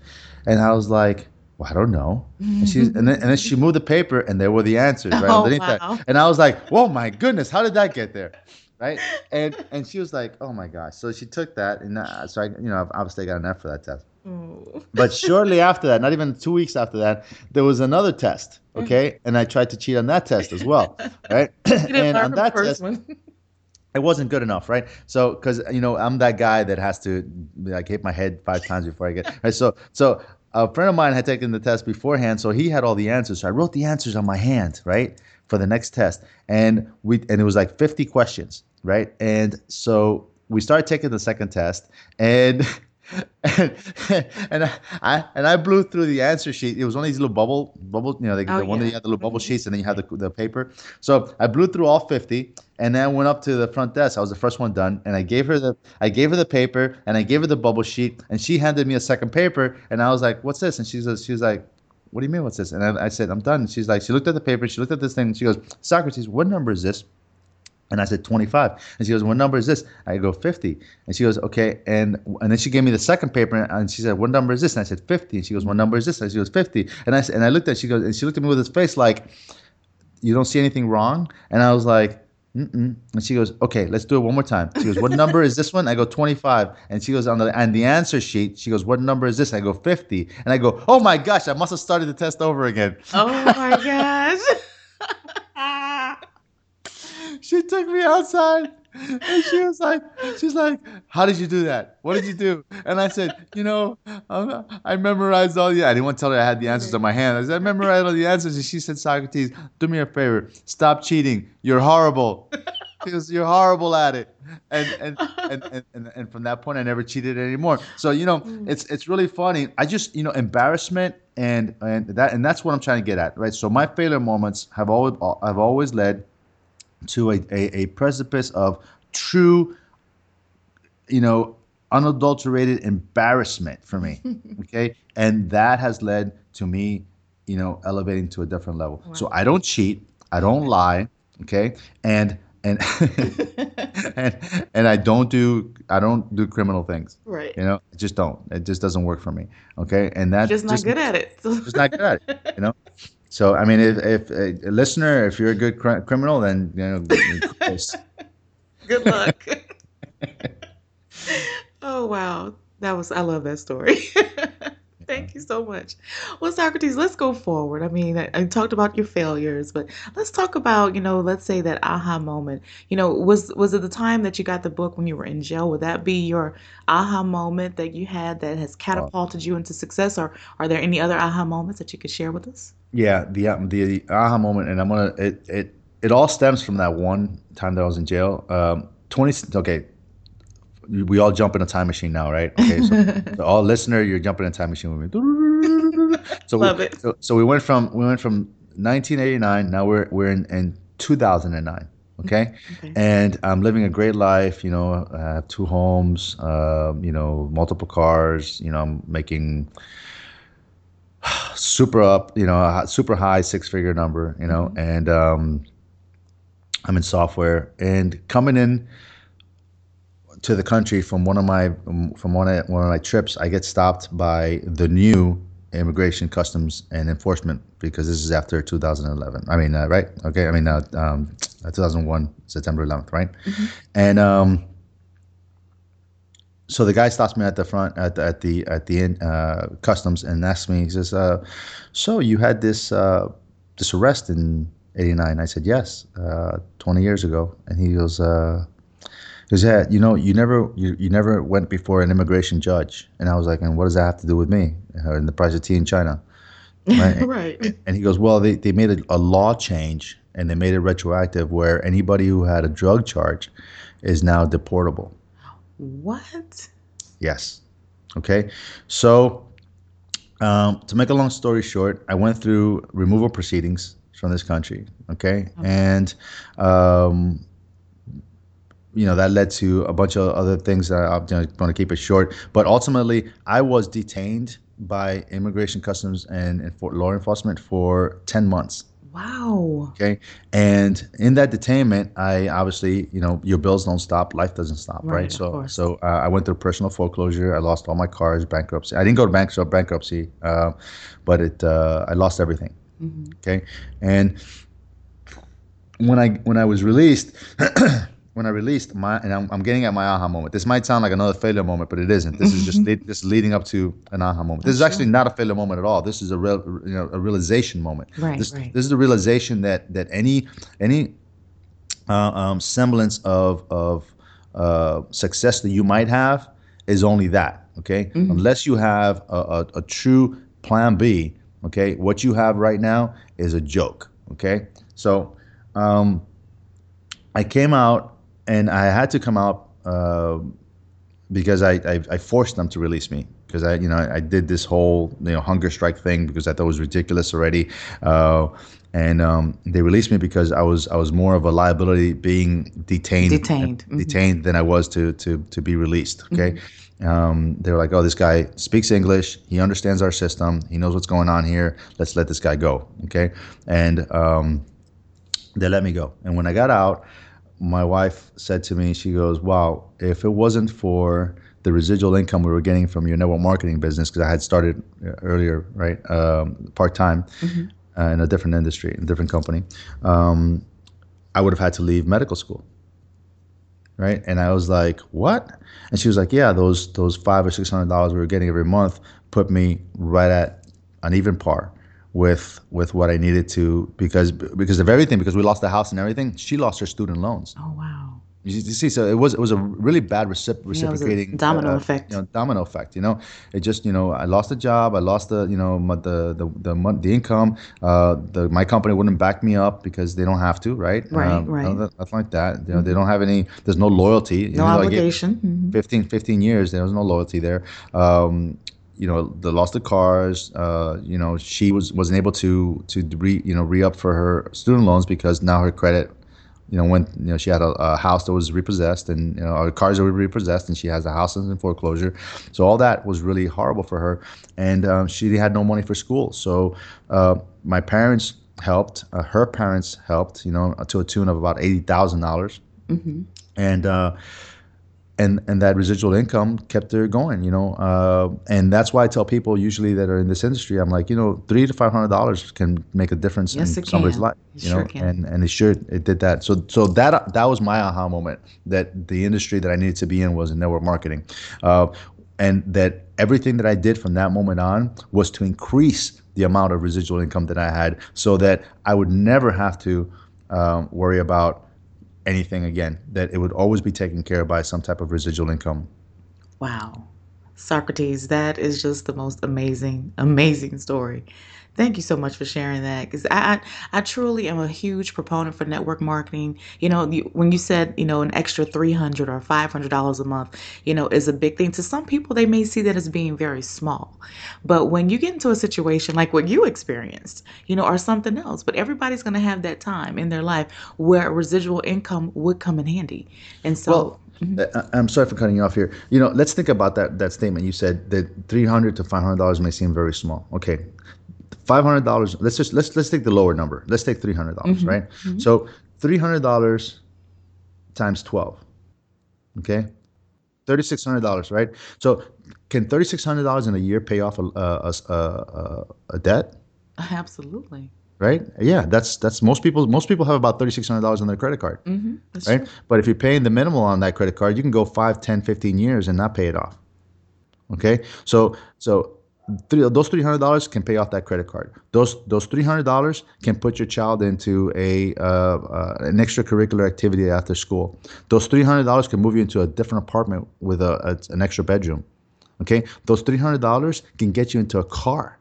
[0.45, 2.25] And I was like, well, I don't know.
[2.41, 5.13] And she and then, and then she moved the paper and there were the answers
[5.13, 5.95] right Oh, underneath wow.
[5.95, 6.03] that.
[6.09, 8.33] And I was like, whoa, my goodness, how did that get there?
[8.79, 8.99] Right?
[9.31, 10.95] And and she was like, oh my gosh.
[10.95, 13.61] So she took that and uh, so I, you know, obviously I got an F
[13.61, 14.05] for that test.
[14.27, 14.36] Oh.
[14.93, 18.59] But shortly after that, not even two weeks after that, there was another test.
[18.75, 20.97] Okay, and I tried to cheat on that test as well,
[21.31, 21.49] right?
[21.65, 23.03] And on that test, one.
[23.95, 24.87] it wasn't good enough, right?
[25.07, 27.29] So, because you know, I'm that guy that has to
[27.63, 29.43] like hit my head five times before I get.
[29.43, 29.53] Right?
[29.53, 30.21] So, so
[30.53, 33.41] a friend of mine had taken the test beforehand, so he had all the answers.
[33.41, 37.23] So I wrote the answers on my hand, right, for the next test, and we
[37.29, 39.11] and it was like 50 questions, right?
[39.19, 42.65] And so we started taking the second test, and.
[43.43, 43.75] And,
[44.51, 46.77] and I, I and I blew through the answer sheet.
[46.77, 48.91] It was only these little bubble bubble, you know, the, Oh, the one that you
[48.91, 49.47] had the little bubble mm-hmm.
[49.47, 50.71] sheets, and then you had the, the paper.
[50.99, 54.17] So I blew through all fifty, and then went up to the front desk.
[54.17, 56.45] I was the first one done, and I gave her the I gave her the
[56.45, 59.77] paper, and I gave her the bubble sheet, and she handed me a second paper,
[59.89, 61.65] and I was like, "What's this?" And she says, "She was like."
[62.11, 62.45] What do you mean?
[62.45, 62.71] What's this?
[62.71, 63.59] And I, I said, I'm done.
[63.59, 65.43] And she's like, she looked at the paper, she looked at this thing, and she
[65.43, 67.03] goes, Socrates, what number is this?
[67.89, 68.71] And I said 25.
[68.97, 70.77] And she goes, "What number is this?" I go 50.
[71.05, 74.01] And she goes, "Okay." And and then she gave me the second paper, and she
[74.01, 75.37] said, "What number is this?" And I said 50.
[75.37, 76.89] And she goes, "What number is this?" And she goes 50.
[77.05, 78.67] And I and I looked at she goes and she looked at me with this
[78.67, 79.27] face like,
[80.21, 82.23] "You don't see anything wrong?" And I was like.
[82.55, 82.95] Mm-mm.
[83.13, 84.71] And she goes, okay, let's do it one more time.
[84.77, 85.87] She goes, what number is this one?
[85.87, 86.69] I go 25.
[86.89, 88.57] And she goes on the and the answer sheet.
[88.57, 89.53] She goes, what number is this?
[89.53, 90.27] I go 50.
[90.43, 92.97] And I go, oh my gosh, I must have started the test over again.
[93.13, 94.39] Oh my gosh.
[97.47, 100.01] She took me outside and she was like,
[100.37, 101.97] she's like, how did you do that?
[102.01, 102.65] What did you do?
[102.83, 103.97] And I said, you know,
[104.83, 105.85] I memorized all the.
[105.85, 107.37] I didn't want to tell her I had the answers on my hand.
[107.37, 110.49] I said, I memorized all the answers, and she said, Socrates, do me a favor,
[110.65, 111.49] stop cheating.
[111.61, 112.51] You're horrible.
[113.05, 114.35] Goes, you're horrible at it.
[114.71, 117.79] And and, and and, and and from that point, I never cheated anymore.
[117.95, 118.69] So you know, mm.
[118.69, 119.69] it's it's really funny.
[119.77, 123.19] I just you know, embarrassment and and that and that's what I'm trying to get
[123.19, 123.53] at, right?
[123.53, 126.25] So my failure moments have always have always led
[127.07, 128.83] to a, a, a precipice of
[129.13, 129.75] true,
[131.07, 131.55] you know,
[131.91, 134.21] unadulterated embarrassment for me.
[134.61, 134.95] okay.
[135.15, 137.05] And that has led to me,
[137.45, 139.01] you know, elevating to a different level.
[139.13, 141.07] So I don't cheat, I don't lie.
[141.43, 141.75] Okay.
[142.03, 142.79] And and
[144.17, 147.17] and and I don't do I don't do criminal things.
[147.25, 147.55] Right.
[147.55, 148.39] You know, I just don't.
[148.51, 149.47] It just doesn't work for me.
[149.77, 150.11] Okay.
[150.15, 151.39] And that's Just not good at it.
[151.43, 152.53] just not good at it.
[152.57, 152.73] You know.
[153.37, 156.83] So I mean, if, if a listener, if you're a good cr- criminal, then you
[156.83, 157.03] know.
[158.87, 159.45] Good luck.
[161.83, 163.95] oh wow, that was I love that story.
[165.05, 165.97] Thank you so much.
[166.39, 167.83] Well, Socrates, let's go forward.
[167.83, 171.45] I mean, I, I talked about your failures, but let's talk about you know, let's
[171.45, 172.63] say that aha moment.
[172.89, 175.25] You know, was was it the time that you got the book when you were
[175.25, 175.69] in jail?
[175.69, 176.55] Would that be your
[176.87, 180.99] aha moment that you had that has catapulted you into success, or are there any
[180.99, 182.73] other aha moments that you could share with us?
[182.91, 186.77] Yeah, the um, the, aha moment, and I'm gonna it it it all stems from
[186.77, 188.45] that one time that I was in jail.
[188.49, 189.33] Um, twenty.
[189.55, 189.85] Okay,
[190.89, 192.51] we all jump in a time machine now, right?
[192.59, 196.17] Okay, so, so all listener, you're jumping in a time machine with me.
[196.47, 196.99] So Love we, it.
[196.99, 199.69] So, so we went from we went from 1989.
[199.69, 201.87] Now we're we're in, in 2009.
[202.21, 202.53] Okay?
[202.77, 202.93] Okay.
[202.95, 204.63] and I'm living a great life.
[204.63, 206.35] You know, I have two homes.
[206.39, 208.59] Uh, you know, multiple cars.
[208.61, 209.69] You know, I'm making
[211.55, 212.37] super up.
[212.37, 214.35] You know, a super high six figure number.
[214.39, 215.63] You know, and um,
[216.85, 218.87] I'm in software and coming in
[220.43, 221.71] to the country from one of my
[222.15, 225.41] from one of one of my trips, I get stopped by the new
[225.73, 230.51] immigration customs and enforcement because this is after 2011 i mean uh, right okay i
[230.51, 233.29] mean uh, um, 2001 september 11th right
[233.93, 234.63] and um,
[236.67, 239.21] so the guy stops me at the front at the at the at the in,
[239.21, 241.43] uh, customs and asks me he says uh,
[241.91, 243.27] so you had this uh,
[243.77, 248.65] this arrest in 89 i said yes uh, 20 years ago and he goes uh,
[249.47, 253.29] because yeah, you know, you never you, you never went before an immigration judge, and
[253.29, 254.73] I was like, and what does that have to do with me
[255.05, 256.21] uh, and the price of tea in China?
[256.85, 257.21] Right.
[257.25, 257.75] right.
[257.85, 260.79] And he goes, well, they, they made a, a law change and they made it
[260.79, 263.49] retroactive where anybody who had a drug charge
[264.03, 265.11] is now deportable.
[265.77, 266.67] What?
[267.19, 267.61] Yes.
[268.17, 268.49] Okay.
[268.87, 269.47] So,
[270.41, 274.87] um, to make a long story short, I went through removal proceedings from this country.
[275.09, 275.49] Okay.
[275.63, 276.13] And,
[276.57, 277.45] um,
[278.93, 281.91] you know, that led to a bunch of other things that I'm going to keep
[281.91, 282.33] it short.
[282.53, 288.85] But ultimately, I was detained by immigration customs and, law enforcement for 10 months.
[289.17, 289.93] Wow.
[289.93, 290.19] Okay.
[290.53, 295.01] And in that detainment, I obviously, you know, your bills don't stop, life doesn't stop,
[295.03, 295.21] right?
[295.21, 297.55] Right, so, so uh, I went through personal foreclosure.
[297.55, 298.95] I lost all my cars, bankruptcy.
[298.95, 300.71] I didn't go to bankruptcy, bankruptcy, uh,
[301.25, 302.75] but it, uh, I lost everything.
[303.39, 303.65] Okay.
[304.01, 304.39] And
[305.97, 307.35] when I when I was released,
[308.37, 310.53] when I released my, and I'm, I'm getting at my aha moment.
[310.53, 312.37] This might sound like another failure moment, but it isn't.
[312.37, 314.63] This is just this leading up to an aha moment.
[314.63, 316.03] This is actually not a failure moment at all.
[316.03, 318.09] This is a real, you know, a realization moment.
[318.15, 318.71] Right, This, right.
[318.71, 320.47] this is the realization that that any
[320.79, 321.15] any
[322.07, 324.05] uh, um, semblance of of
[324.53, 326.47] uh, success that you might have
[326.85, 327.65] is only that.
[327.79, 331.33] Okay, unless you have a, a, a true plan B.
[331.65, 334.11] Okay, what you have right now is a joke.
[334.33, 335.35] Okay, so
[335.73, 336.21] um,
[337.33, 338.16] I came out
[338.47, 340.39] and I had to come out uh,
[341.31, 344.47] because I, I I forced them to release me because I you know I, did
[344.47, 347.69] this whole you know hunger strike thing because I thought it was ridiculous already,
[348.01, 348.47] uh,
[348.93, 352.71] and um, they released me because I was I was more of a liability being
[352.85, 353.97] detained Detained, mhm.
[353.97, 356.23] detained than I was to to to be released.
[356.33, 356.59] Okay.
[356.99, 359.37] Um, they were like, "Oh, this guy speaks English.
[359.47, 360.61] He understands our system.
[360.71, 361.77] He knows what's going on here.
[361.99, 363.31] Let's let this guy go." Okay,
[363.67, 364.65] and um,
[365.55, 366.11] they let me go.
[366.23, 367.05] And when I got out,
[367.59, 372.43] my wife said to me, she goes, "Wow, if it wasn't for the residual income
[372.43, 375.99] we were getting from your network marketing business, because I had started uh, earlier, right,
[376.09, 377.25] um, part time
[377.97, 379.63] uh, in a different industry, in a different company,
[380.03, 380.63] um,
[381.35, 382.63] I would have had to leave medical school."
[383.97, 387.51] Right, and I was like, "What?" And she was like, "Yeah, those those five or
[387.51, 388.99] six hundred dollars we were getting every month
[389.31, 390.67] put me right at
[391.01, 391.71] an even par
[392.13, 395.91] with with what I needed to because because of everything because we lost the house
[395.91, 396.35] and everything.
[396.35, 397.55] She lost her student loans.
[397.59, 398.21] Oh wow.
[398.43, 400.65] You see- you see, so it was it was a really bad recip- Yeah, it
[400.67, 402.11] was a reciprocating domino uh, effect.
[402.11, 402.95] You know, domino effect.
[402.95, 403.19] You know,
[403.51, 406.45] it just you know I lost the job, I lost the you know the the
[406.61, 407.57] the, the income.
[407.81, 411.03] Uh, the my company wouldn't back me up because they don't have to, right?
[411.11, 411.67] Right, um, right.
[411.99, 412.65] Nothing, like that.
[412.67, 413.47] You know, they don't have any.
[413.65, 414.43] There's no loyalty.
[414.43, 415.29] No Even though I get- obligation.
[415.45, 415.73] Mhm.
[415.73, 417.63] 15, 15 years, there was no loyalty there.
[417.93, 418.57] Um,
[418.97, 420.51] you know, the lost the cars.
[420.55, 424.13] Uh, you know, she was wasn't able to to re you know re up for
[424.13, 426.11] her student loans because now her credit,
[426.69, 429.43] you know, when you know she had a, a house that was repossessed and you
[429.43, 432.15] know her cars were repossessed and she has a house in foreclosure.
[432.51, 434.21] So all that was really horrible for her,
[434.57, 436.31] and um, she had no money for school.
[436.33, 436.75] So
[437.09, 439.05] uh, my parents helped.
[439.13, 440.45] Uh, her parents helped.
[440.45, 442.59] You know, to a tune of about eighty thousand dollars
[443.57, 444.15] and uh,
[445.19, 447.73] and and that residual income kept her going, you know.
[447.73, 451.09] Uh, and that's why I tell people usually that are in this industry, I'm like,
[451.09, 454.23] you know, three to five hundred dollars can make a difference Yes, in somebody's can.
[454.23, 454.85] life, It you sure know.
[454.85, 455.03] can.
[455.03, 456.43] And and it sure it did that.
[456.43, 460.05] So so that that was my aha moment that the industry that I needed to
[460.05, 461.25] be in was in network marketing,
[461.63, 461.87] uh,
[462.39, 466.71] and that everything that I did from that moment on was to increase the amount
[466.71, 470.11] of residual income that I had, so that I would never have to
[470.51, 471.66] um, worry about
[472.27, 475.49] anything again that it would always be taken care of by some type of residual
[475.49, 475.87] income
[476.59, 477.07] Wow.
[477.57, 481.25] Socrates, that is just the most amazing, amazing story.
[481.77, 483.61] Thank you so much for sharing that because I,
[483.93, 486.59] I I truly am a huge proponent for network marketing.
[486.81, 489.89] You know, you, when you said you know an extra three hundred or five hundred
[489.91, 491.71] dollars a month, you know, is a big thing.
[491.73, 494.19] To some people, they may see that as being very small,
[494.65, 498.37] but when you get into a situation like what you experienced, you know, or something
[498.39, 502.61] else, but everybody's going to have that time in their life where residual income would
[502.61, 503.29] come in handy,
[503.65, 503.93] and so.
[503.93, 505.91] well I- i'm sorry for cutting you off here.
[506.09, 507.65] You know let's think about that that statement.
[507.65, 510.47] You said that 300 to 500 dollars may seem very small.
[510.53, 510.85] Okay.
[511.65, 513.83] 500 dollars let's just let's let's take the lower number.
[513.87, 515.09] Let's take 300 dollars right?
[515.09, 515.29] Mm-hmm.
[515.29, 515.39] Mm-hmm.
[515.39, 515.67] So
[515.99, 516.99] 300 dollars
[517.95, 518.63] times 12
[519.59, 519.85] okay.
[520.67, 521.69] $3600 right?
[521.99, 522.21] So
[522.69, 526.55] can $3600 in a year pay off a, a, a, a, a debt?
[526.97, 527.89] Absolutely.
[528.19, 528.41] Right?
[528.59, 532.15] Yeah that's that's most people most people have about $3600 on their credit card Mm-hmm.
[532.49, 532.65] Right?
[532.65, 532.67] true.
[532.87, 535.41] but if you're paying the minimal on that credit card you can go 5 10
[535.41, 536.77] 15 years and not pay it off
[537.73, 537.99] okay?
[538.25, 539.13] So so
[539.69, 541.73] three, those $300 can pay off that credit card.
[541.91, 547.55] Those those $300 can put your child into a uh, uh, an extracurricular activity after
[547.55, 547.97] school.
[548.29, 552.03] Those $300 can move you into a different apartment with a, a an extra bedroom
[552.61, 552.83] okay?
[553.05, 555.36] Those $300 can get you into a car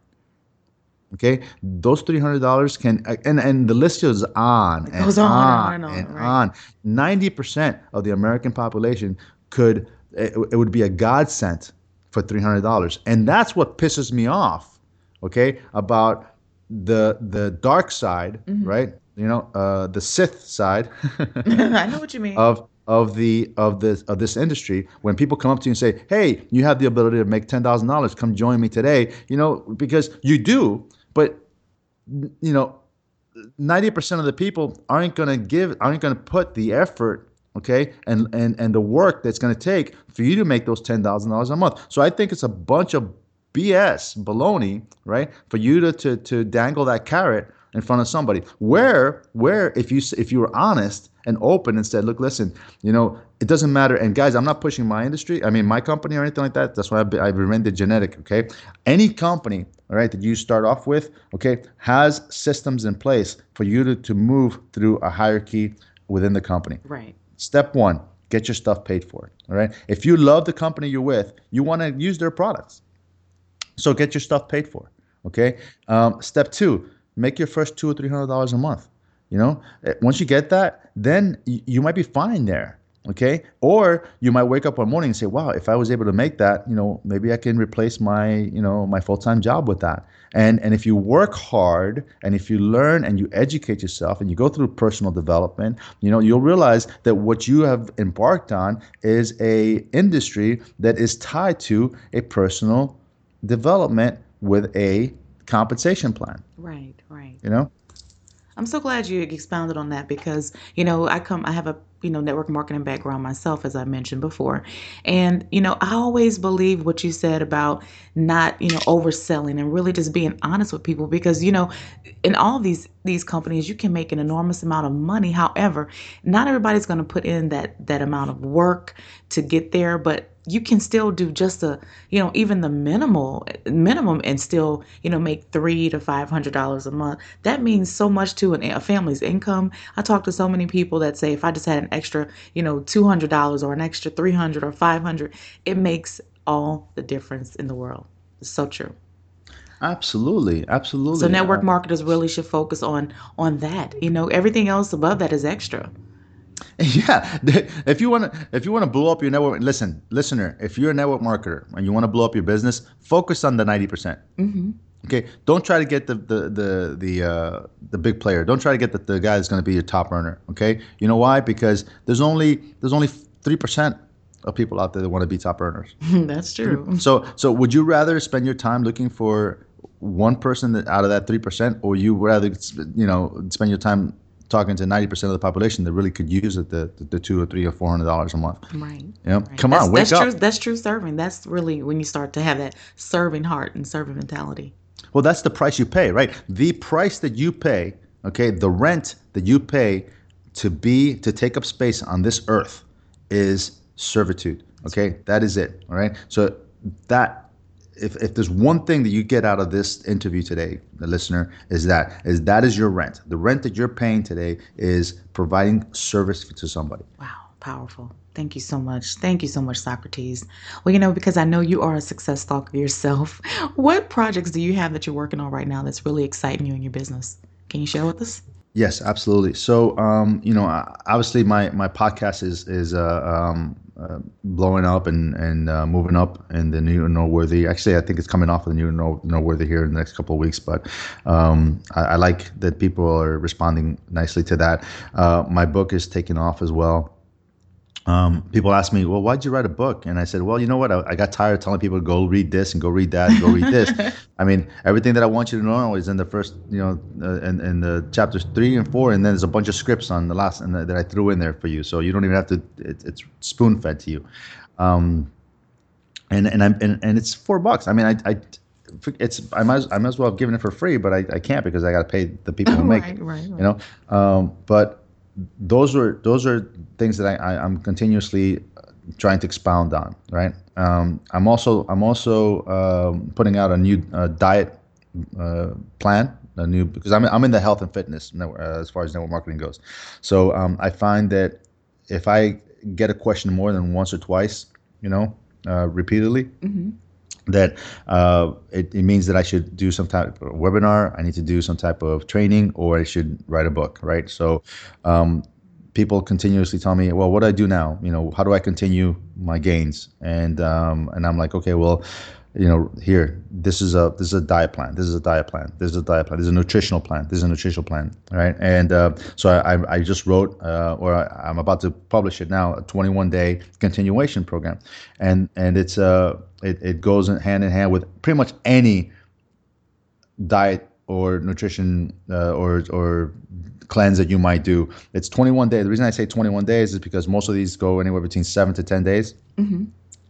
[1.14, 5.30] Okay, those three hundred dollars can and and the list goes on and goes on
[5.30, 6.26] on and on and and on, right.
[6.26, 6.52] on.
[6.84, 9.16] Ninety percent of the American population
[9.50, 11.70] could it, it would be a godsend
[12.10, 14.78] for three hundred dollars, and that's what pisses me off.
[15.22, 16.34] Okay, about
[16.70, 18.64] the the dark side, Mm-hmm.
[18.64, 18.94] right?
[19.16, 20.90] You know, uh, the Sith side
[21.46, 22.36] I know what you mean.
[22.36, 25.78] of of the of this of this industry when people come up to you and
[25.78, 29.56] say hey you have the ability to make $10000 come join me today you know
[29.76, 30.86] because you do
[31.16, 31.40] but
[32.42, 32.78] you know
[33.58, 37.92] 90% of the people aren't going to give aren't going to put the effort okay
[38.06, 41.50] and and and the work that's going to take for you to make those $10000
[41.50, 41.86] a month.
[41.88, 43.10] So i think it's a bunch of
[43.54, 48.40] bs baloney right for you to to, to dangle that carrot in front of somebody
[48.58, 52.92] where where if you if you were honest and open and said look listen you
[52.92, 56.16] know it doesn't matter and guys i'm not pushing my industry i mean my company
[56.16, 58.48] or anything like that that's why i've, I've invented genetic okay
[58.86, 63.62] any company all right that you start off with okay has systems in place for
[63.62, 65.74] you to, to move through a hierarchy
[66.08, 67.14] within the company right.
[67.36, 71.00] step one get your stuff paid for all right if you love the company you're
[71.00, 72.82] with you want to use their products
[73.76, 74.90] so get your stuff paid for.
[75.26, 75.58] Okay.
[75.88, 78.88] Um, step two, make your first two or three hundred dollars a month.
[79.30, 82.78] You know, Eh, once you get that, then you might be fine there.
[83.08, 83.42] Okay.
[83.60, 86.12] Or you might wake up one morning and say, "Wow, if I was able to
[86.12, 89.68] make that, you know, maybe I can replace my, you know, my full time job
[89.68, 93.80] with that." And and if you work hard and if you learn and you educate
[93.80, 97.90] yourself and you go through personal development, you know, you'll realize that what you have
[97.98, 102.96] embarked on is a industry that is tied to a personal
[103.44, 105.12] development with a
[105.46, 107.38] compensation plan Right, right.
[107.42, 107.70] you know
[108.56, 111.76] I'm so glad you expounded on that because, you know, I come I have a,
[112.00, 114.62] you know, network marketing background myself as I mentioned before.
[115.04, 119.72] And, you know, I always believe what you said about not, you know, overselling and
[119.72, 121.70] really just being honest with people because, you know,
[122.22, 125.32] in all these these companies you can make an enormous amount of money.
[125.32, 125.88] However,
[126.24, 128.94] not everybody's going to put in that that amount of work
[129.30, 131.78] to get there, but you can still do just a
[132.10, 136.52] you know even the minimal minimum and still you know make three to five hundred
[136.52, 137.20] dollars a month.
[137.42, 139.72] That means so much to an, a family's income.
[139.96, 142.62] I talk to so many people that say if i just had an extra you
[142.62, 146.90] know two hundred dollars or an extra three hundred or five hundred it makes all
[146.94, 148.06] the difference in the world.
[148.40, 148.94] It's so true.
[149.82, 151.20] Absolutely, absolutely.
[151.20, 153.94] so network Uh, marketers really should focus on on that.
[154.00, 155.90] You know everything else above that is extra
[156.78, 157.38] Yeah,
[157.86, 160.56] if you want to, if you want to blow up your network, listen, listener.
[160.60, 163.56] If you're a network marketer and you want to blow up your business, focus on
[163.56, 164.18] the ninety percent.
[164.38, 164.72] Mm-hmm.
[165.06, 168.44] Okay, don't try to get the the the the uh, the big player.
[168.44, 170.40] Don't try to get the, the guy that's going to be your top earner.
[170.50, 171.40] Okay, you know why?
[171.40, 173.96] Because there's only there's only three percent
[174.44, 175.94] of people out there that want to be top earners.
[176.00, 179.66] that's true So so would you rather spend your time looking for
[180.00, 182.50] one person that out of that three percent, or you rather
[182.94, 184.12] you know spend your time
[184.48, 187.18] talking to ninety percent of the population that really could use it the, the, the
[187.20, 188.58] two or three or four hundred dollars a month?
[188.74, 189.58] right know, Right.
[189.58, 190.22] come that's, on, wake that's up.
[190.22, 191.16] True, that's true serving.
[191.16, 194.72] That's really when you start to have that serving heart and serving mentality.
[195.12, 196.34] Well, that's the price you pay, right?
[196.48, 197.94] The price that you pay,
[198.24, 200.06] okay, the rent that you pay
[200.54, 202.84] to be to take up space on this earth
[203.30, 204.62] is servitude.
[204.86, 205.84] Okay, that is it.
[205.90, 206.16] All right.
[206.28, 206.54] So
[207.08, 207.45] that
[207.96, 211.52] if, if there's one thing that you get out of this interview today, the listener,
[211.70, 213.20] is that is that is your rent.
[213.26, 217.04] The rent that you're paying today is providing service to somebody.
[217.18, 218.14] Wow, powerful.
[218.34, 219.14] Thank you so much.
[219.14, 220.44] Thank you so much, Socrates.
[220.84, 223.40] Well, you know, because I know you are a success stalker yourself,
[223.76, 226.74] what projects do you have that you're working on right now that's really exciting you
[226.74, 227.38] in your business?
[227.70, 228.42] Can you share with us?
[228.76, 229.54] Yes, absolutely.
[229.54, 230.66] So, um, you know,
[231.06, 236.14] obviously, my my podcast is is uh, um, uh, blowing up and and uh, moving
[236.14, 237.66] up in the new noteworthy.
[237.66, 240.12] Actually, I think it's coming off of the new no- noteworthy here in the next
[240.12, 240.58] couple of weeks.
[240.58, 240.88] But
[241.24, 244.84] um, I, I like that people are responding nicely to that.
[245.14, 247.15] Uh, my book is taking off as well
[248.06, 250.06] um, people ask me, well, why'd you write a book?
[250.06, 250.92] And I said, well, you know what?
[250.92, 253.30] I, I got tired of telling people to go read this and go read that
[253.30, 253.90] and go read this.
[254.38, 257.00] I mean, everything that I want you to know is in the first, you know,
[257.20, 260.10] uh, in, in the chapters three and four, and then there's a bunch of scripts
[260.12, 261.82] on the last and that I threw in there for you.
[261.82, 262.62] So you don't even have to.
[262.78, 264.24] It, it's spoon fed to you.
[264.78, 265.30] Um,
[266.30, 267.88] and and I'm and, and it's four bucks.
[267.88, 268.30] I mean, I.
[268.30, 268.36] I
[269.18, 271.24] it's I might as, I might as well have given it for free, but I,
[271.32, 273.20] I can't because I got to pay the people who make right, it.
[273.20, 273.58] right, right.
[273.58, 273.78] You
[274.10, 275.05] know, um, but
[275.58, 278.62] those are those are things that I, I I'm continuously
[279.18, 280.14] trying to expound on.
[280.30, 280.52] Right.
[280.76, 284.78] Um, I'm also I'm also um, putting out a new uh, diet
[285.38, 286.36] uh, plan.
[286.58, 289.12] A new because I'm I'm in the health and fitness network, uh, as far as
[289.12, 289.78] network marketing goes.
[290.22, 291.60] So um, I find that
[292.08, 292.56] if I
[292.94, 294.66] get a question more than once or twice,
[295.02, 296.48] you know, uh, repeatedly,
[297.46, 297.76] that
[298.08, 301.42] uh, it, it means that I should do some type of webinar, I need to
[301.42, 304.28] do some type of training, or I should write a book, right?
[304.28, 304.62] So
[305.04, 305.42] um,
[305.94, 307.98] people continuously tell me, well, what do I do now?
[308.02, 310.08] You know, how do I continue my gains?
[310.20, 312.02] And um, and I'm like, okay, well,
[312.58, 314.94] you know, here, this is a this is a diet plan.
[314.94, 315.72] This is a diet plan.
[315.78, 316.38] This is a diet plan.
[316.38, 317.26] This is a nutritional plan.
[317.28, 318.56] This is a nutritional plan, right?
[318.60, 322.48] And uh, so I, I, just wrote, uh, or I, I'm about to publish it
[322.48, 324.78] now, a 21 day continuation program,
[325.20, 329.10] and and it's uh it, it goes hand in hand with pretty much any
[330.46, 333.32] diet or nutrition uh, or or
[333.88, 334.88] cleanse that you might do.
[335.12, 335.84] It's 21 days.
[335.84, 338.72] The reason I say 21 days is because most of these go anywhere between seven
[338.74, 339.34] to 10 days.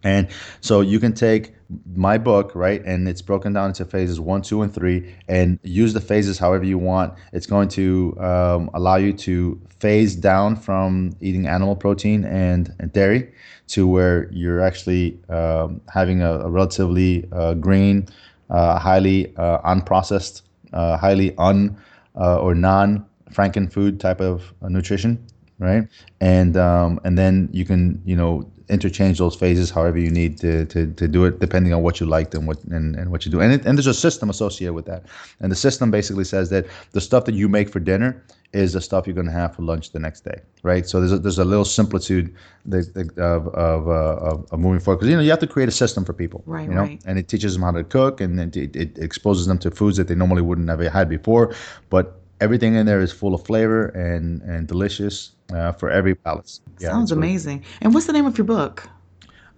[0.06, 0.28] And
[0.60, 1.52] so you can take
[1.96, 5.94] my book, right, and it's broken down into phases one, two, and three, and use
[5.94, 7.14] the phases however you want.
[7.32, 12.92] It's going to um, allow you to phase down from eating animal protein and, and
[12.92, 13.32] dairy
[13.68, 18.06] to where you're actually um, having a, a relatively uh, green,
[18.48, 20.42] uh, highly uh, unprocessed,
[20.72, 21.76] uh, highly un
[22.14, 25.18] uh, or non Franken food type of uh, nutrition,
[25.58, 25.88] right?
[26.20, 30.64] And um, and then you can you know interchange those phases however you need to,
[30.66, 33.30] to, to do it depending on what you liked and what and, and what you
[33.30, 33.40] do.
[33.40, 35.04] And, it, and there's a system associated with that.
[35.40, 38.80] And the system basically says that the stuff that you make for dinner is the
[38.80, 40.86] stuff you're going to have for lunch the next day right?
[40.88, 41.64] So there's a, there's a little
[42.94, 43.92] that- of, of, uh,
[44.30, 44.98] of, of moving forward.
[44.98, 46.82] Because you know you have to create a system for people Right, you know?
[46.82, 47.02] right.
[47.06, 50.08] and it teaches them how to cook and it, it exposes them to foods that
[50.08, 51.54] they normally wouldn't have had before.
[51.90, 56.60] But everything in there is full of flavor and and delicious uh, for every palate
[56.80, 57.64] Yeah, Sounds really- amazing.
[57.80, 58.88] And what's the name of your book?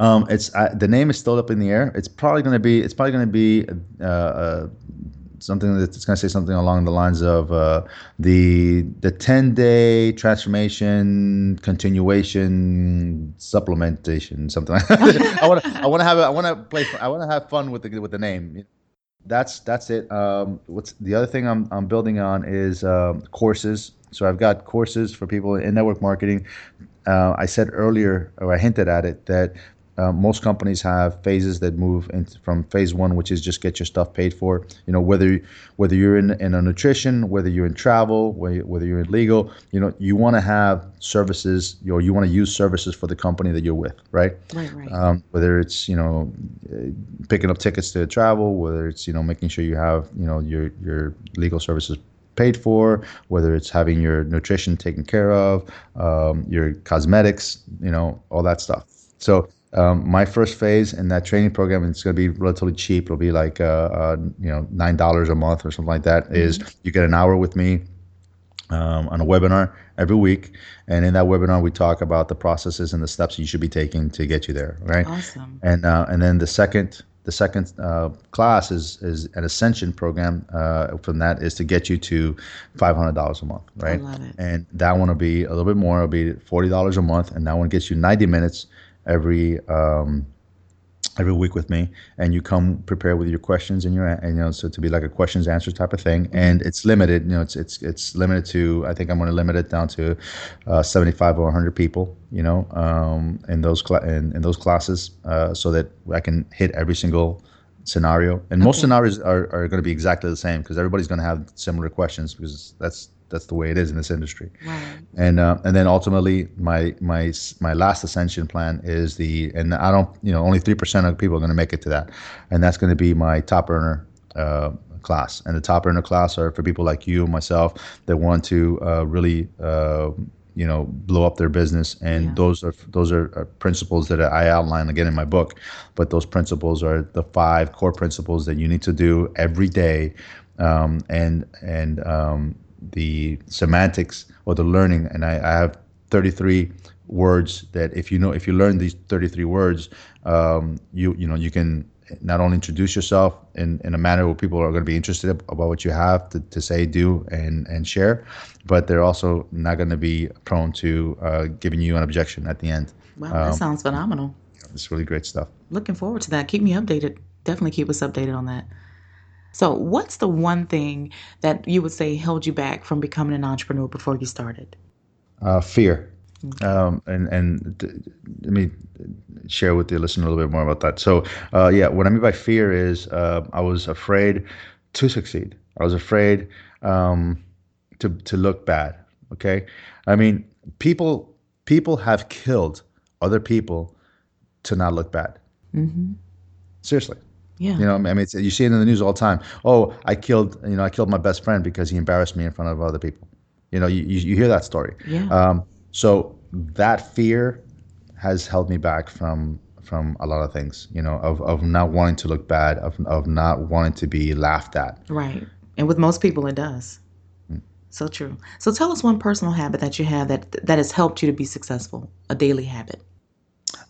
[0.00, 1.90] um, it's uh, the name is still up in the air.
[1.96, 2.80] It's probably going to be.
[2.80, 3.66] It's probably to be
[4.00, 4.68] uh, uh,
[5.40, 7.82] something that's going to say something along the lines of uh,
[8.18, 14.74] the the ten day transformation continuation supplementation something.
[14.76, 15.38] Like that.
[15.42, 15.70] I want to.
[15.82, 16.18] I want to have.
[16.18, 16.86] I want to play.
[17.00, 18.64] I want to have fun with the with the name.
[19.26, 20.10] That's that's it.
[20.10, 23.92] Um, what's the other thing I'm I'm building on is um, courses.
[24.10, 26.46] So I've got courses for people in network marketing.
[27.06, 29.54] Uh, I said earlier, or I hinted at it, that
[29.98, 33.78] uh, most companies have phases that move into, from phase one, which is just get
[33.80, 34.64] your stuff paid for.
[34.86, 35.40] You know, whether
[35.76, 39.80] whether you're in, in a nutrition, whether you're in travel, whether you're in legal, you
[39.80, 43.08] know, you want to have services, or you, know, you want to use services for
[43.08, 44.34] the company that you're with, right?
[44.54, 44.92] Right, right.
[44.92, 46.32] Um, whether it's you know
[47.28, 50.38] picking up tickets to travel, whether it's you know making sure you have you know
[50.38, 51.98] your your legal services
[52.36, 58.22] paid for, whether it's having your nutrition taken care of, um, your cosmetics, you know,
[58.30, 58.84] all that stuff.
[59.18, 63.04] So um, my first phase in that training program, it's going to be relatively cheap.
[63.04, 66.24] It'll be like, uh, uh, you know, nine dollars a month or something like that.
[66.24, 66.34] Mm-hmm.
[66.34, 67.82] Is you get an hour with me
[68.70, 70.52] um, on a webinar every week,
[70.86, 73.68] and in that webinar we talk about the processes and the steps you should be
[73.68, 74.78] taking to get you there.
[74.80, 75.06] Right.
[75.06, 75.60] Awesome.
[75.62, 80.46] And uh, and then the second the second uh, class is is an ascension program.
[80.50, 82.34] Uh, from that is to get you to
[82.76, 84.00] five hundred dollars a month, right?
[84.00, 84.34] I love it.
[84.38, 85.98] And that one will be a little bit more.
[85.98, 88.66] It'll be forty dollars a month, and that one gets you ninety minutes
[89.08, 90.26] every um,
[91.18, 91.88] every week with me,
[92.18, 94.88] and you come prepared with your questions and your and you know so to be
[94.88, 97.24] like a questions answers type of thing, and it's limited.
[97.24, 99.88] You know, it's it's it's limited to I think I'm going to limit it down
[99.88, 100.16] to
[100.66, 102.16] uh, 75 or 100 people.
[102.30, 106.46] You know, um, in those cl- in, in those classes, uh, so that I can
[106.52, 107.42] hit every single
[107.84, 108.42] scenario.
[108.50, 111.24] And most scenarios are, are going to be exactly the same because everybody's going to
[111.24, 114.50] have similar questions because that's that's the way it is in this industry.
[115.16, 119.90] And uh, and then ultimately, my my my last ascension plan is the and I
[119.90, 122.10] don't you know only three percent of people are going to make it to that,
[122.50, 124.06] and that's going to be my top earner.
[124.36, 124.70] Uh,
[125.02, 127.72] class and the top earner class are for people like you myself
[128.06, 130.10] that want to uh, really uh,
[130.56, 132.32] you know blow up their business and Yeah.
[132.34, 135.60] those are those are, are principles that I outline again in my book
[135.94, 140.14] but those principles are the five core principles that you need to do every day
[140.58, 142.54] um, and and um,
[142.92, 145.76] the semantics or the learning and I, I have
[146.10, 146.70] 33
[147.08, 149.88] words that if you know if you learn these 33 words
[150.24, 151.88] um, you you know you can
[152.22, 155.28] not only introduce yourself in, in a manner where people are going to be interested
[155.30, 158.24] about what you have to, to say do and, and share
[158.66, 162.58] but they're also not going to be prone to uh, giving you an objection at
[162.60, 164.34] the end Wow, that Um, sounds phenomenal.
[164.72, 166.48] it's really great stuff Looking forward to that.
[166.48, 167.18] Keep me updated.
[167.44, 168.64] Definitely keep us updated on that.
[169.52, 173.44] So, what's the one thing that you would say held you back from becoming an
[173.44, 174.76] entrepreneur before you started?
[175.42, 176.12] uh, fear.
[176.62, 178.70] Um, and and t- let me
[179.48, 181.00] share with the listener a little bit more about that.
[181.00, 184.44] So uh, yeah what i mean by fear is uh, i was afraid
[184.94, 185.56] to succeed.
[185.78, 186.48] I was afraid
[186.82, 187.42] um,
[187.98, 188.94] to to look bad
[189.32, 189.66] okay?
[190.06, 190.44] I mean
[190.78, 191.34] people
[191.64, 192.82] people have killed
[193.20, 193.96] other people
[194.62, 195.38] to not look bad.
[195.74, 196.12] Mm-hmm.
[196.82, 197.18] seriously
[197.58, 197.78] Yeah.
[197.78, 199.40] you know, I mean, it's, you see it in the news all the time.
[199.64, 202.52] Oh, I killed, you know, I killed my best friend because he embarrassed me in
[202.52, 203.26] front of other people.
[203.72, 204.94] You know, you, you, you hear that story.
[205.06, 205.28] Yeah.
[205.28, 207.62] Um, so that fear
[208.16, 210.88] has held me back from from a lot of things.
[210.92, 214.34] You know, of, of not wanting to look bad, of of not wanting to be
[214.34, 215.00] laughed at.
[215.08, 215.46] Right.
[215.76, 217.00] And with most people, it does.
[217.90, 218.36] So true.
[218.58, 221.32] So tell us one personal habit that you have that that has helped you to
[221.32, 223.02] be successful, a daily habit.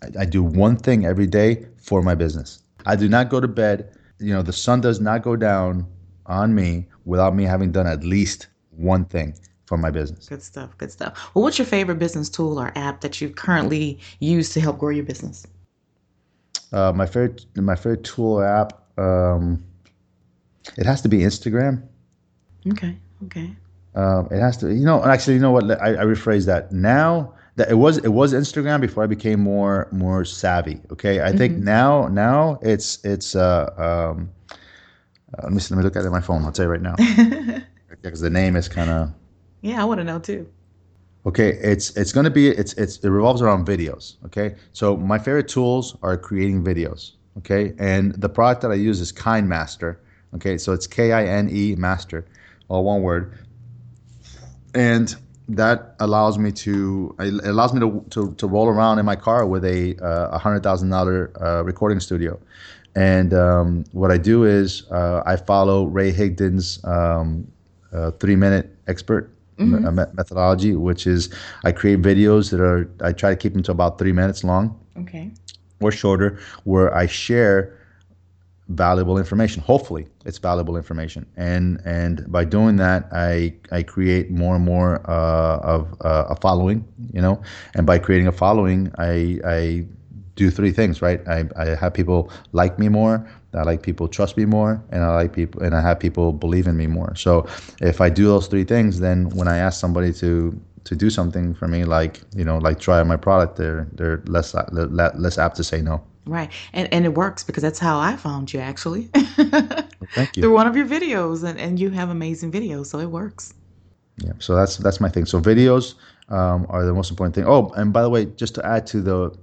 [0.03, 2.63] I, I do one thing every day for my business.
[2.89, 3.95] I do not go to bed.
[4.19, 5.87] You know, the sun does not go down
[6.27, 9.35] on me without me having done at least one thing
[9.67, 10.27] for my business.
[10.27, 10.77] Good stuff.
[10.79, 11.31] Good stuff.
[11.35, 14.89] Well, what's your favorite business tool or app that you currently use to help grow
[14.89, 15.47] your business?
[16.73, 18.83] Uh, my favorite my favorite tool or app.
[18.99, 19.63] Um,
[20.77, 21.83] it has to be Instagram.
[22.71, 22.97] Okay.
[23.27, 23.55] Okay.
[23.95, 25.05] Um, it has to, you know.
[25.05, 25.71] Actually, you know what?
[25.83, 26.73] I, I rephrase that.
[26.73, 30.81] Now that it was it was Instagram before I became more more savvy.
[30.93, 35.85] Okay, I think now now it's it's uh, um, uh, let me see, let me
[35.85, 36.45] look at it on my phone.
[36.45, 36.95] I'll tell you right now
[38.01, 39.13] because the name is kind of
[39.61, 40.49] Yeah, I want to know too.
[41.27, 44.17] Okay, it's it's going to be it's it's it revolves around videos.
[44.27, 47.15] Okay, so my favorite tools are creating videos.
[47.39, 49.97] Okay, and the product that I use is KineMaster.
[50.37, 52.25] Okay, so it's K I N E Master,
[52.69, 53.37] all one word,
[54.75, 55.17] and
[55.49, 59.47] that allows me to it allows me to to, to roll around in my car
[59.47, 62.39] with a uh, hundred thousand dollar uh, recording studio.
[62.95, 67.47] And um, what I do is uh, I follow Ray Higdon's um,
[67.93, 69.31] uh, three minute expert
[69.61, 71.31] uh, me- methodology, which is
[71.65, 74.79] I create videos that are I try to keep them to about three minutes long
[74.99, 75.31] Okay.
[75.81, 77.78] or shorter, where I share
[78.69, 79.63] valuable information.
[79.63, 85.01] Hopefully, it's valuable information, and and by doing that, I I create more and more
[85.11, 87.41] uh, of uh, a following, you know,
[87.75, 89.87] and by creating a following, I I
[90.39, 91.21] do three things, right?
[91.27, 93.29] I, I have people like me more.
[93.55, 96.67] I like people trust me more, and I like people, and I have people believe
[96.67, 97.15] in me more.
[97.17, 97.47] So,
[97.81, 101.55] if I do those three things, then when I ask somebody to to do something
[101.55, 105.57] for me, like you know, like try my product, they're they're less le- less apt
[105.57, 106.03] to say no.
[106.29, 106.51] Right.
[106.73, 109.05] And and it works because that's how I found you actually.
[110.15, 110.43] Thank you.
[110.43, 113.55] Through one of your videos and, and you have amazing videos, so it works.
[114.19, 114.33] Yeah.
[114.39, 115.25] So that's that's my thing.
[115.25, 115.95] So videos
[116.29, 117.47] um, are the most important thing.
[117.47, 119.37] Oh, and by the way, just to add to the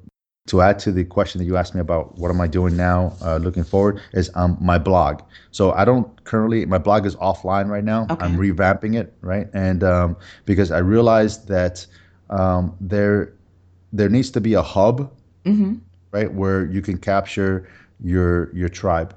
[0.47, 3.17] to add to the question that you asked me about what am I doing now,
[3.23, 5.23] uh, looking forward, is um, my blog.
[5.49, 8.05] So I don't currently, my blog is offline right now.
[8.11, 8.23] Okay.
[8.23, 9.47] I'm revamping it, right?
[9.55, 10.15] And um,
[10.45, 11.87] because I realized that
[12.29, 13.33] um, there
[13.91, 15.09] there needs to be a hub,
[15.45, 15.75] Mm-hmm.
[16.15, 17.67] Right, where you can capture
[18.03, 19.13] your your tribe,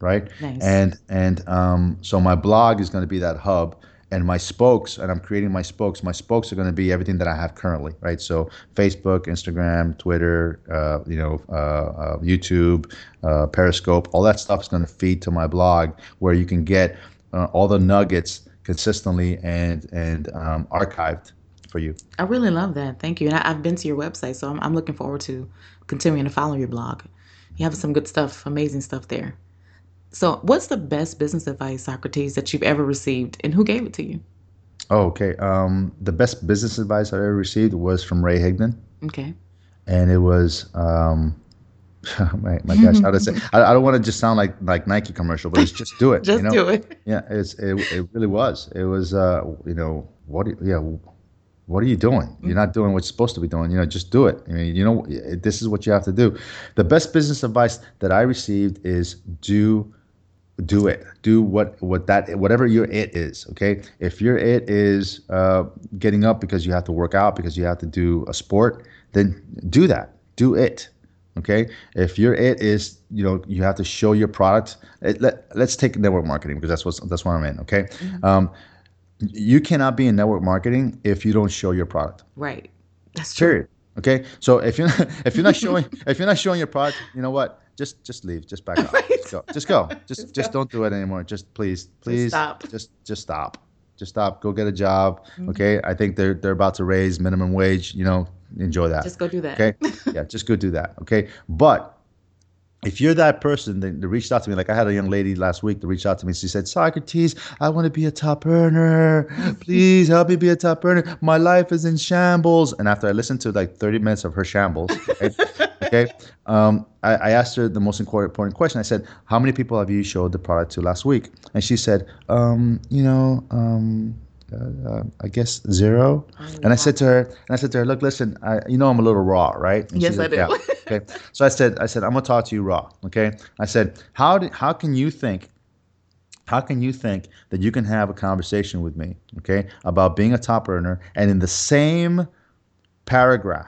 [0.00, 0.28] right?
[0.40, 0.62] Nice.
[0.62, 3.76] And and um, so my blog is going to be that hub,
[4.10, 6.02] and my spokes, and I'm creating my spokes.
[6.02, 8.20] My spokes are going to be everything that I have currently, right?
[8.20, 12.92] So Facebook, Instagram, Twitter, uh, you know, uh, uh, YouTube,
[13.22, 15.90] uh, Periscope, all that stuff is going to feed to my blog,
[16.20, 16.96] where you can get
[17.34, 21.32] uh, all the nuggets consistently and and um, archived
[21.68, 21.94] for you.
[22.18, 23.00] I really love that.
[23.00, 23.28] Thank you.
[23.28, 25.48] And I, I've been to your website, so I'm, I'm looking forward to
[25.86, 27.02] continuing to follow your blog.
[27.56, 29.36] You have some good stuff, amazing stuff there.
[30.10, 33.92] So, what's the best business advice, Socrates, that you've ever received, and who gave it
[33.94, 34.20] to you?
[34.90, 35.34] Oh, okay.
[35.36, 38.76] Um, the best business advice I ever received was from Ray Higdon.
[39.04, 39.34] Okay.
[39.86, 41.36] and it was um
[42.40, 44.86] my, my gosh how to say I, I don't want to just sound like like
[44.86, 46.54] nike commercial but it's just do it Just you know?
[46.54, 47.00] do it.
[47.04, 50.78] yeah it's it, it really was it was uh you know what yeah
[51.66, 52.36] what are you doing?
[52.42, 53.70] You're not doing what you're supposed to be doing.
[53.70, 54.42] You know just do it.
[54.48, 56.36] I mean you know this is what you have to do.
[56.76, 59.92] The best business advice that i received is do
[60.64, 61.04] do it.
[61.22, 63.82] Do what what that whatever your it is okay?
[63.98, 65.64] If your it is uh,
[65.98, 68.86] getting up because you have to work out because you have to do a sport
[69.12, 70.12] then do that.
[70.36, 70.88] Do it
[71.38, 71.68] okay?
[71.94, 75.74] If your it is you know you have to show your product it, let, let's
[75.74, 77.86] take network marketing because that's what that's what i'm in okay?
[78.22, 78.50] Um,
[79.20, 82.24] you cannot be in network marketing if you don't show your product.
[82.36, 82.70] Right.
[83.14, 83.48] That's true.
[83.48, 83.68] period.
[83.98, 84.24] Okay?
[84.40, 84.88] So if you're
[85.24, 87.60] if you're not showing if you're not showing your product you know what?
[87.76, 88.46] Just just leave.
[88.46, 88.92] Just back off.
[89.08, 89.44] Just go.
[89.52, 89.88] Just go.
[90.06, 91.22] Just just, don't do it anymore.
[91.22, 92.62] Just please please stop.
[92.70, 93.58] just just stop.
[93.96, 94.40] Just stop.
[94.40, 95.24] Go get a job.
[95.24, 95.50] Mm-hmm.
[95.50, 95.80] Okay?
[95.84, 97.94] I think they're they're about to raise minimum wage.
[97.94, 98.26] You know
[98.58, 99.02] enjoy that.
[99.02, 99.60] Just go do that.
[99.60, 99.74] okay?
[100.12, 100.94] Yeah just go do that.
[101.02, 101.28] Okay?
[101.48, 101.95] But
[102.86, 105.34] if you're that person that, reached out to me, like I had a young lady
[105.34, 106.32] last week that reached out to me.
[106.32, 109.24] She said, Socrates, I want to be a top earner.
[109.60, 111.18] Please help me be a top earner.
[111.20, 112.72] My life is in shambles.
[112.74, 115.34] And after I listened to like 30 minutes of her shambles, right,
[115.82, 116.06] okay,
[116.46, 118.78] um, I, I asked her the most important question.
[118.78, 121.30] I said, How many people have you showed the product to last week?
[121.54, 124.14] And she said, um, You know, um,
[124.52, 126.26] uh, I guess zero.
[126.62, 128.88] and I said to her, and I said to her, look, listen, I, you know
[128.88, 129.90] I'm a little raw, right?
[129.92, 130.36] And Yes, I like, do.
[130.36, 130.48] "Yeah."
[130.98, 131.00] okay.
[131.32, 132.88] So I said, I said, I'm gonna talk to you raw.
[133.04, 133.32] Okay.
[133.58, 135.50] I said, how did, how can you think?
[136.46, 140.32] How can you think that you can have a conversation with me, okay, about being
[140.32, 142.28] a top earner, and in the same
[143.04, 143.66] paragraph,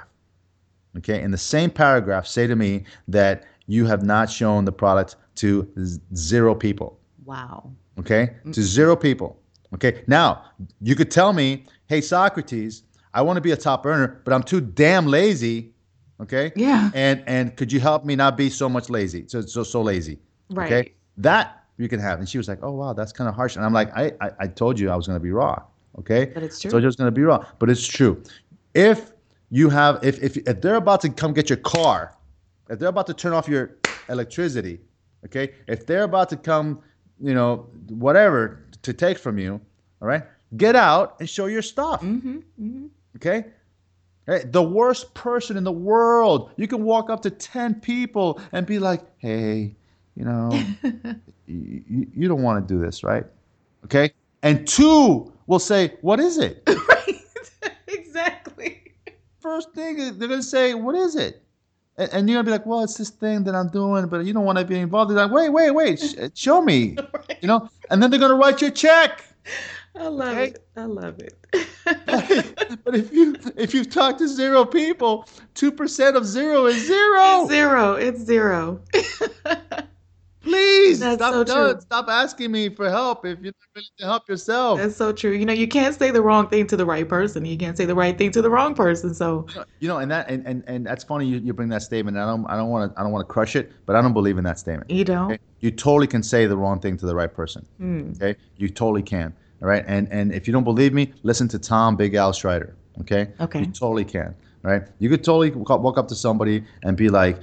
[0.98, 5.16] okay, in the same paragraph, say to me that you have not shown the product
[5.36, 7.70] to z- zero people Wow.
[7.98, 9.40] okay, to zero people.
[9.74, 10.44] Okay, now
[10.80, 14.42] you could tell me, hey, Socrates, I want to be a top earner, but I'm
[14.42, 15.72] too damn lazy.
[16.20, 16.90] Okay, Yeah.
[16.94, 20.18] and and could you help me not be so much lazy, so so so lazy?
[20.50, 20.72] Right.
[20.72, 22.18] Okay, that you can have.
[22.18, 23.54] And she was like, oh wow, that's kind of harsh.
[23.56, 25.62] And I'm like, I I, I told you I was going to be raw.
[25.98, 26.68] Okay, But it's true.
[26.68, 28.22] I told you I was going to be raw, but it's true.
[28.74, 29.12] If
[29.50, 32.14] you have, if if if they're about to come get your car,
[32.68, 33.76] if they're about to turn off your
[34.08, 34.80] electricity,
[35.26, 36.80] okay, if they're about to come,
[37.20, 39.60] you know, whatever to take from you,
[40.00, 40.24] all right,
[40.56, 42.00] get out and show your stuff.
[42.00, 42.86] Mm-hmm, mm-hmm.
[43.16, 43.44] Okay.
[44.26, 46.50] Hey, the worst person in the world.
[46.56, 49.74] You can walk up to 10 people and be like, hey,
[50.16, 50.50] you know,
[51.46, 53.24] you, you, you don't want to do this, right?
[53.84, 54.12] Okay.
[54.42, 56.62] And two will say, what is it?
[56.68, 57.72] right.
[57.88, 58.94] exactly.
[59.40, 61.42] First thing, they're going to say, what is it?
[61.98, 64.24] And, and you're going to be like, well, it's this thing that I'm doing, but
[64.24, 65.10] you don't want to be involved.
[65.10, 66.96] They're like, wait, wait, wait, sh- uh, show me.
[67.42, 67.68] You know?
[67.90, 69.24] And then they're going to write you a check.
[69.94, 70.46] I love Okay.
[70.48, 70.66] it.
[70.76, 71.34] I love it.
[72.84, 77.42] but if you if you've talked to zero people, two percent of zero is zero.
[77.42, 77.94] It's zero.
[77.94, 78.80] It's zero.
[80.48, 81.80] Please That's stop so true.
[81.80, 84.78] stop asking me for help if you're not willing to help yourself.
[84.78, 85.32] That's so true.
[85.32, 87.44] You know, you can't say the wrong thing to the right person.
[87.44, 89.14] You can't say the right thing to the wrong person.
[89.14, 89.46] So,
[89.80, 92.16] You know, and that and, and, and that's funny you, you bring that statement.
[92.16, 94.14] I don't I don't want to I don't want to crush it, but I don't
[94.14, 94.90] believe in that statement.
[94.90, 95.32] you don't.
[95.32, 95.38] Okay?
[95.60, 97.66] You totally can say the wrong thing to the right person.
[97.78, 98.12] Hmm.
[98.16, 99.34] Okay, you totally can.
[99.60, 102.72] All right, and and if you don't believe me, listen to Tom Big Al Schreiter.
[103.00, 103.28] Okay.
[103.40, 103.60] Okay.
[103.60, 104.34] You totally can.
[104.62, 104.82] Right.
[104.98, 107.38] You could totally walk up to somebody and be like,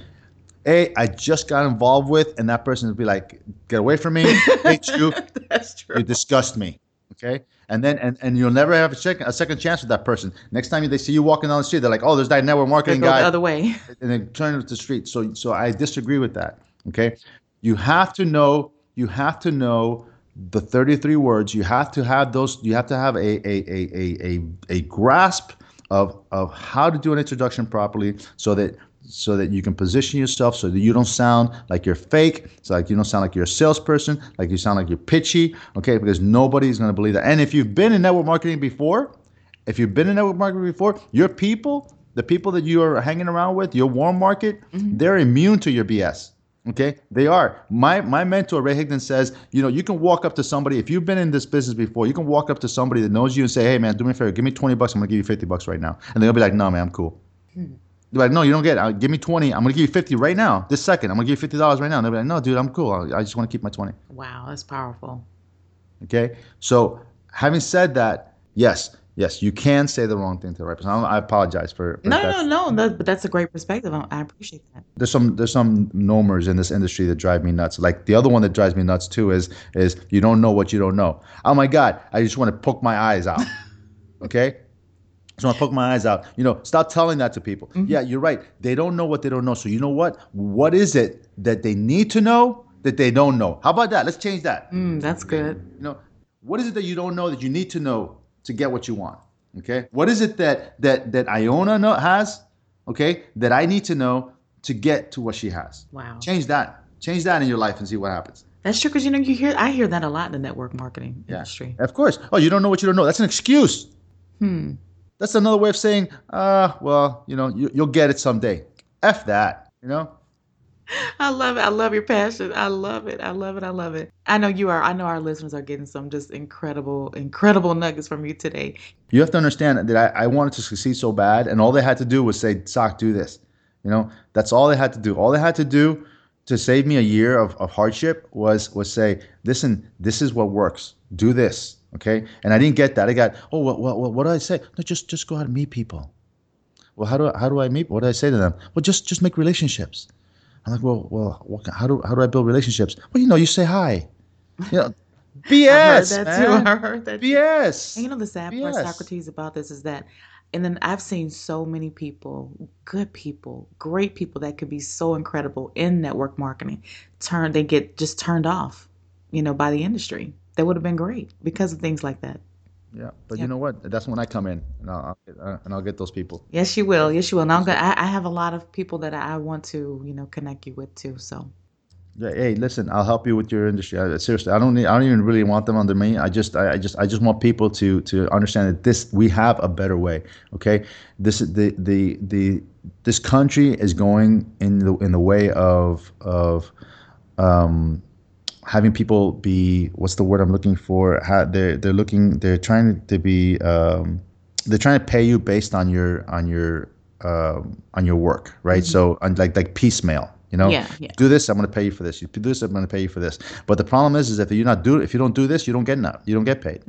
[0.66, 4.14] "Hey, I just got involved with," and that person would be like, "Get away from
[4.14, 4.24] me!
[4.62, 5.12] Hate you!
[5.48, 5.98] That's true.
[5.98, 6.78] You disgust me."
[7.12, 10.04] Okay, and then and, and you'll never have a second a second chance with that
[10.04, 10.32] person.
[10.50, 12.66] Next time they see you walking down the street, they're like, "Oh, there's that network
[12.66, 13.74] They marketing go guy," the other way.
[14.00, 15.08] and then turn to the street.
[15.08, 16.58] So so I disagree with that.
[16.88, 17.16] Okay,
[17.62, 20.06] you have to know you have to know
[20.50, 21.54] the 33 words.
[21.54, 22.58] You have to have those.
[22.62, 25.52] You have to have a a a a a, a grasp
[25.90, 28.76] of of how to do an introduction properly, so that
[29.08, 32.74] so that you can position yourself so that you don't sound like you're fake so
[32.74, 35.98] like you don't sound like you're a salesperson like you sound like you're pitchy okay
[35.98, 39.12] because nobody's going to believe that and if you've been in network marketing before
[39.66, 43.28] if you've been in network marketing before, your people, the people that you are hanging
[43.28, 44.96] around with, your warm market, mm-hmm.
[44.96, 46.30] they're immune to your BS.
[46.68, 47.64] Okay, they are.
[47.70, 50.90] My my mentor Ray Higdon says, you know, you can walk up to somebody if
[50.90, 52.08] you've been in this business before.
[52.08, 54.10] You can walk up to somebody that knows you and say, hey man, do me
[54.10, 54.92] a favor, give me twenty bucks.
[54.92, 56.90] I'm gonna give you fifty bucks right now, and they'll be like, no man, I'm
[56.90, 57.20] cool.
[57.54, 57.74] Hmm.
[58.16, 58.80] They're like, no, you don't get it.
[58.80, 59.52] Uh, Give me twenty.
[59.52, 61.10] I'm gonna give you fifty right now, this second.
[61.10, 61.98] I'm gonna give you fifty dollars right now.
[61.98, 62.92] And they'll be like, no, dude, I'm cool.
[62.92, 63.92] I, I just want to keep my twenty.
[64.08, 65.24] Wow, that's powerful.
[66.04, 66.36] Okay.
[66.60, 67.00] So
[67.32, 70.90] having said that, yes, yes, you can say the wrong thing to the right person.
[70.90, 73.92] I, apologize for, for No, no, no, that, but that's a great perspective.
[73.92, 74.84] I, I appreciate that.
[74.96, 77.78] There's some there's some nomers in this industry that drive me nuts.
[77.78, 80.72] Like the other one that drives me nuts too is is you don't know what
[80.72, 81.20] you don't know.
[81.44, 83.42] Oh my God, I just want to poke my eyes out.
[84.22, 84.56] okay.
[85.36, 86.24] Just want to poke my eyes out.
[86.36, 87.70] You know, stop telling that to people.
[87.74, 88.40] Yeah, you're right.
[88.60, 89.54] They don't know what they don't know.
[89.54, 90.18] So you know what?
[90.32, 93.60] What is it that they need to know that they don't know?
[93.62, 94.06] How about that?
[94.06, 94.72] Let's change that.
[94.72, 95.56] Mm, that's good.
[95.76, 95.98] You know,
[96.40, 98.88] what is it that you don't know that you need to know to get what
[98.88, 99.18] you want?
[99.58, 99.88] Okay.
[99.90, 102.42] What is it that that that Iona know, has?
[102.88, 104.32] Okay, that I need to know
[104.62, 105.86] to get to what she has.
[105.92, 106.18] Wow.
[106.20, 106.82] Change that.
[107.00, 108.44] Change that in your life and see what happens.
[108.62, 110.72] That's true because you know you hear I hear that a lot in the network
[110.72, 111.36] marketing Yeah.
[111.36, 111.76] industry.
[111.78, 112.18] Of course.
[112.32, 113.04] Oh, you don't know what you don't know.
[113.04, 113.86] That's an excuse.
[114.38, 114.72] Hmm.
[115.18, 118.64] That's another way of saying, uh, well, you know, you, you'll get it someday.
[119.02, 119.72] F that.
[119.82, 120.10] You know.
[121.20, 121.60] I love it.
[121.60, 122.52] I love your passion.
[122.54, 123.20] I love it.
[123.20, 123.64] I love it.
[123.64, 124.12] I love it.
[124.26, 124.82] I know you are.
[124.82, 128.74] I know our listeners are getting some just incredible, incredible nuggets from you today.
[129.10, 131.82] You have to understand that I, I wanted to succeed so bad, and all they
[131.82, 133.40] had to do was say, "Sock, do this."
[133.84, 135.14] You know, that's all they had to do.
[135.14, 136.04] All they had to do
[136.46, 140.50] to save me a year of, of hardship was was say, "Listen, this is what
[140.50, 140.94] works.
[141.14, 143.08] Do this." Okay, and I didn't get that.
[143.08, 145.46] I got, "Oh, what what what, what do I say?" No, just just go out
[145.46, 146.12] and meet people.
[146.96, 147.90] Well, how do I, how do I meet?
[147.90, 148.54] What do I say to them?
[148.74, 150.08] Well, just just make relationships.
[150.66, 152.96] I'm like, well, well, what, how do how do I build relationships?
[153.12, 154.08] Well, you know, you say hi.
[154.72, 154.94] You know,
[155.42, 156.64] BS, I heard that man.
[156.64, 156.70] too.
[156.70, 157.20] I heard that.
[157.20, 157.26] too.
[157.26, 157.96] BS.
[157.96, 160.06] And you know the sad part, Socrates, about this is that,
[160.52, 162.50] and then I've seen so many people,
[162.84, 166.82] good people, great people that could be so incredible in network marketing,
[167.20, 168.88] turn they get just turned off,
[169.30, 170.32] you know, by the industry.
[170.56, 172.40] That would have been great because of things like that.
[172.94, 173.82] Yeah, but you know what?
[173.90, 176.44] That's when I come in, and I'll, uh, and I'll get those people.
[176.50, 177.12] Yes, you will.
[177.12, 177.42] Yes, you will.
[177.42, 180.14] And I'm gonna, I, I have a lot of people that I want to, you
[180.14, 181.18] know, connect you with too.
[181.18, 181.50] So
[182.18, 183.98] Yeah, hey, listen, I'll help you with your industry.
[183.98, 186.18] I, seriously, I don't need, I don't even really want them under me.
[186.18, 189.28] I just, I, I just, I just want people to to understand that this we
[189.30, 190.22] have a better way.
[190.54, 190.86] Okay,
[191.18, 192.62] this is the the the
[193.04, 196.72] this country is going in the in the way of of
[197.38, 198.02] um
[198.66, 201.20] having people be what's the word I'm looking for?
[201.24, 204.20] How they're they're looking they're trying to be um,
[204.66, 206.88] they're trying to pay you based on your on your
[207.22, 208.84] um, on your work, right?
[208.84, 210.68] So on like like piecemeal, you know.
[210.68, 211.12] Yeah, yeah.
[211.16, 212.20] Do this, I'm going to pay you for this.
[212.20, 213.38] You do this, I'm going to pay you for this.
[213.66, 215.72] But the problem is, is if you're not do if you don't do this, you
[215.72, 216.20] don't get enough.
[216.26, 216.82] You don't get paid.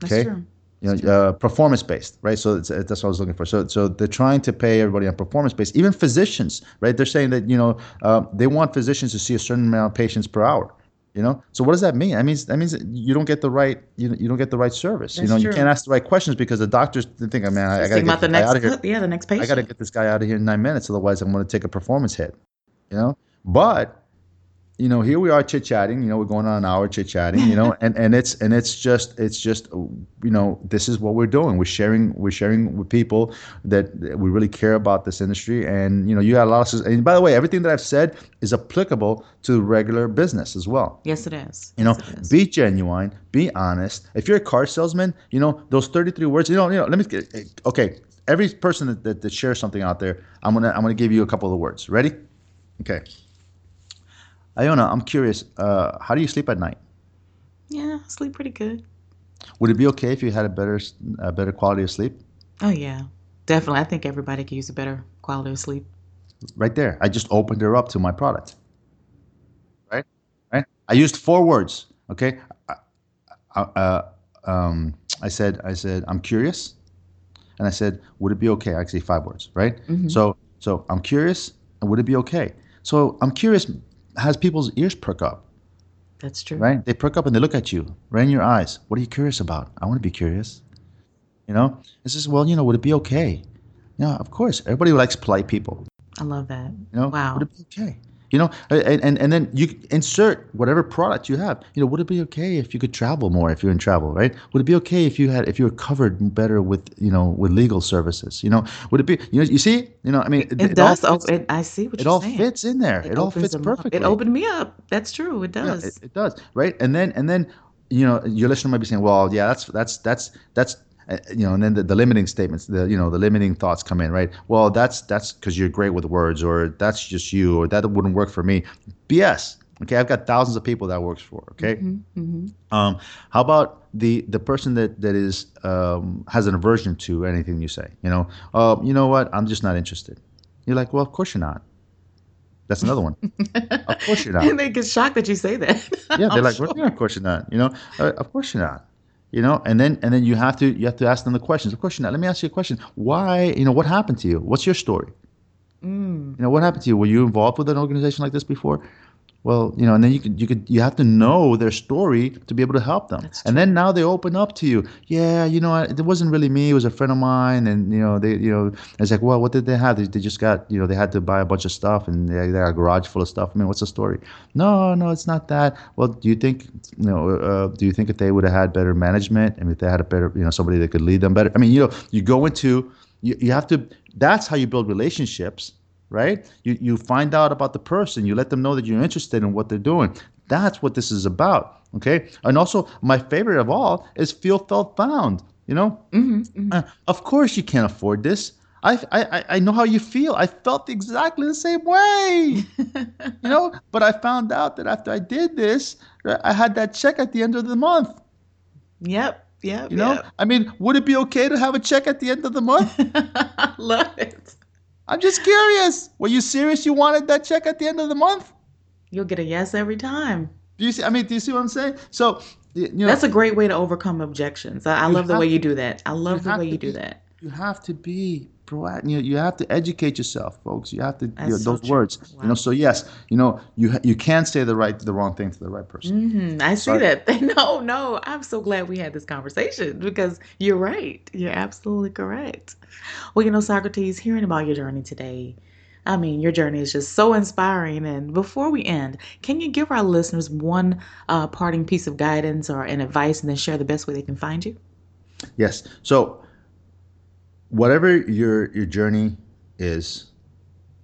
[0.00, 0.24] that's Okay.
[0.24, 0.44] true.
[0.82, 2.38] You know, uh, performance based, right?
[2.38, 3.46] So it's, that's what I was looking for.
[3.46, 5.74] So, so they're trying to pay everybody on performance based.
[5.74, 6.94] Even physicians, right?
[6.94, 9.94] They're saying that you know uh, they want physicians to see a certain amount of
[9.94, 10.72] patients per hour.
[11.16, 12.10] You know, so what does that mean?
[12.10, 14.58] That means that means that you don't get the right you, you don't get the
[14.58, 15.16] right service.
[15.16, 15.48] you know, true.
[15.48, 17.94] you can't ask the right questions because the doctors think, oh, man, I, I got
[17.94, 18.92] to get about the this guy next, out of here.
[18.92, 19.44] yeah, the next patient.
[19.44, 21.42] I got to get this guy out of here in nine minutes, otherwise I'm going
[21.42, 22.34] to take a performance hit.
[22.90, 24.05] You know, but
[24.78, 26.02] you know, here we are chit chatting.
[26.02, 27.40] You know, we're going on an hour chit chatting.
[27.40, 31.14] You know, and and it's and it's just it's just you know this is what
[31.14, 31.56] we're doing.
[31.56, 35.66] We're sharing we're sharing with people that, that we really care about this industry.
[35.66, 37.80] And you know, you got a lot of and by the way, everything that I've
[37.80, 41.00] said is applicable to regular business as well.
[41.04, 41.72] Yes, it is.
[41.78, 44.08] You know, Yes, be genuine, be honest.
[44.14, 46.50] If you're a car salesman, you know those 33 words.
[46.50, 46.84] You know, you know.
[46.84, 47.98] Let me get okay.
[48.28, 51.22] Every person that, that, that shares something out there, I'm gonna I'm gonna give you
[51.22, 51.88] a couple of words.
[51.88, 52.12] Ready?
[52.82, 53.00] Okay.
[54.58, 55.44] Iona, I'm curious.
[55.58, 56.78] Uh, how do you sleep at night?
[57.68, 58.84] yeah, I sleep pretty good.
[59.58, 60.80] Would it be okay if you had a better
[61.18, 62.20] a better quality of sleep?
[62.62, 63.02] Oh yeah,
[63.46, 63.80] definitely.
[63.80, 65.84] I think everybody could use a better quality of sleep.
[66.56, 66.98] Right there.
[67.00, 68.56] I just opened her up to my product.
[69.90, 70.04] Right?
[70.52, 70.64] Right?
[70.88, 71.86] I used four words.
[72.10, 72.38] Okay.
[72.68, 72.74] I,
[73.54, 74.02] I, uh,
[74.44, 76.74] um, I said, I said, I'm curious,
[77.58, 78.74] and I said, would it be okay?
[78.74, 79.50] Actually, five words.
[79.54, 79.78] Right?
[80.08, 82.52] So, so I'm curious, and would it be okay?
[82.82, 83.70] So I'm curious
[84.18, 85.44] has people's ears perk up.
[86.18, 86.56] That's true.
[86.56, 86.84] right?
[86.84, 88.78] They perk up and they look at you right in your eyes.
[88.88, 89.70] What are you curious about?
[89.80, 90.62] I want to be curious.
[91.46, 93.42] You know, it's just well, you know, would it be okay?
[93.98, 94.60] Yeah, of course.
[94.66, 95.86] Everybody likes polite people.
[96.18, 96.70] I love that.
[96.92, 97.34] You know, wow.
[97.34, 97.98] would it be okay?
[98.30, 101.62] You know, and, and and then you insert whatever product you have.
[101.74, 104.12] You know, would it be okay if you could travel more if you're in travel,
[104.12, 104.34] right?
[104.52, 107.26] Would it be okay if you had if you were covered better with you know
[107.38, 108.42] with legal services?
[108.42, 110.96] You know, would it be you know you see you know I mean It, all
[110.96, 111.00] does.
[111.00, 112.36] fits- op- it, I see what it all saying.
[112.36, 113.00] fits in there.
[113.06, 113.62] It, all fits up.
[113.62, 113.96] perfectly.
[113.96, 114.82] It opened me up.
[114.90, 115.42] That's true.
[115.44, 115.84] It Yeah, does.
[115.84, 116.74] it, it does, right?
[116.80, 117.46] And then and then
[117.90, 120.76] you know your listener might be saying, well, yeah, that's that's that's that's
[121.08, 123.82] uh, you know, and then the, the limiting statements, the you know the limiting thoughts
[123.82, 124.30] come in, right?
[124.48, 128.14] Well, that's that's because you're great with words, or that's just you, or that wouldn't
[128.14, 128.64] work for me.
[129.08, 129.56] BS.
[129.82, 131.44] Okay, I've got thousands of people that works for.
[131.52, 132.98] Okay, Mm-hmm, um,
[133.30, 137.68] how about the the person that that is um, has an aversion to anything you
[137.68, 137.88] say?
[138.02, 139.28] You know, uh, you know what?
[139.34, 140.18] I'm just not interested.
[140.64, 141.62] You're like, well, of course you're not.
[142.68, 143.14] That's another one.
[143.54, 145.88] of course you're not and they get shocked that you say that.
[146.18, 146.66] yeah, they're I'm like, sure.
[146.66, 147.52] well, yeah, of course you're not.
[147.52, 148.86] You know, uh, of course you're not.
[149.36, 151.38] You know, and then and then you have to you have to ask them the
[151.38, 151.74] questions.
[151.74, 152.04] the question.
[152.04, 152.78] Let me ask you a question.
[152.94, 153.52] Why?
[153.58, 154.38] You know, what happened to you?
[154.38, 155.12] What's your story?
[155.84, 156.38] Mm.
[156.38, 156.96] You know, what happened to you?
[156.96, 158.80] Were you involved with an organization like this before?
[159.46, 162.30] Well, you know, and then you could you could you have to know their story
[162.48, 163.30] to be able to help them.
[163.44, 164.82] And then now they open up to you.
[165.06, 166.70] Yeah, you know, it wasn't really me.
[166.70, 169.40] It was a friend of mine, and you know, they you know, it's like, well,
[169.40, 169.98] what did they have?
[169.98, 172.28] They, they just got you know, they had to buy a bunch of stuff, and
[172.28, 173.52] they, they got a garage full of stuff.
[173.54, 174.18] I mean, what's the story?
[174.56, 175.76] No, no, it's not that.
[175.94, 176.64] Well, do you think
[176.98, 177.38] you know?
[177.38, 180.00] Uh, do you think if they would have had better management, and if they had
[180.00, 181.52] a better, you know, somebody that could lead them better?
[181.54, 182.90] I mean, you know, you go into
[183.22, 183.86] you, you have to.
[184.16, 185.70] That's how you build relationships
[186.10, 186.44] right?
[186.64, 189.52] You you find out about the person, you let them know that you're interested in
[189.52, 190.16] what they're doing.
[190.48, 192.28] That's what this is about, okay?
[192.44, 195.42] And also, my favorite of all is feel, felt, found.
[195.66, 198.52] You know, Mm-hmm, Uh, of course you can't afford this.
[198.84, 200.34] I, I I- I know how you feel.
[200.34, 202.62] I felt exactly the same way.
[203.42, 205.96] you know, but I found out that after I did this,
[206.44, 208.10] I had that check at the end of the month.
[209.00, 209.42] Yep.
[209.62, 209.90] Yep.
[209.90, 210.26] You know, yep.
[210.38, 212.60] I mean, would it be okay to have a check at the end of the
[212.60, 212.94] month?
[213.58, 214.54] I love it.
[215.08, 216.10] I'm just curious.
[216.18, 216.84] Were you serious?
[216.84, 218.52] You wanted that check at the end of the month?
[219.10, 220.50] You'll get a yes every time.
[220.78, 221.02] Do you see?
[221.04, 221.96] I mean, do you see what I'm saying?
[222.10, 222.42] So,
[222.74, 224.86] you know, That's a great way to overcome objections.
[224.86, 226.02] I, I love the way you do that.
[226.04, 227.22] I love the way to you do that.
[227.40, 229.10] you have to be proactive.
[229.10, 230.92] You, you have to educate yourself, folks.
[230.92, 231.90] You have to you know, so those true.
[231.90, 232.34] words.
[232.42, 235.50] You know, so yes, you know, you you can't say the right the wrong thing
[235.50, 236.30] to the right person.
[236.30, 237.26] hmm I see that.
[237.56, 238.20] No, no.
[238.24, 241.28] I'm so glad we had this conversation because you're right.
[241.32, 242.76] You're absolutely correct.
[243.34, 245.56] Well, you know, Socrates, hearing about your journey today,
[246.06, 248.06] I mean, your journey is just so inspiring.
[248.06, 252.70] And before we end, can you give our listeners one uh, parting piece of guidance
[252.70, 254.76] or an advice and then share the best way they can find you?
[255.56, 255.86] Yes.
[256.02, 256.42] So,
[257.70, 259.36] whatever your your journey
[259.78, 260.32] is,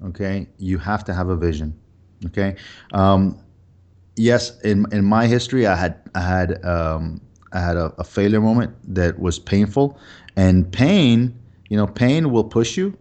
[0.05, 1.79] okay, you have to have a vision.
[2.27, 2.57] Okay.
[2.93, 3.39] Um,
[4.17, 7.21] yes, in in my history, I had I had um,
[7.53, 9.99] I had a, a failure moment that was painful,
[10.37, 11.39] and pain,
[11.69, 12.97] you know, pain will push you.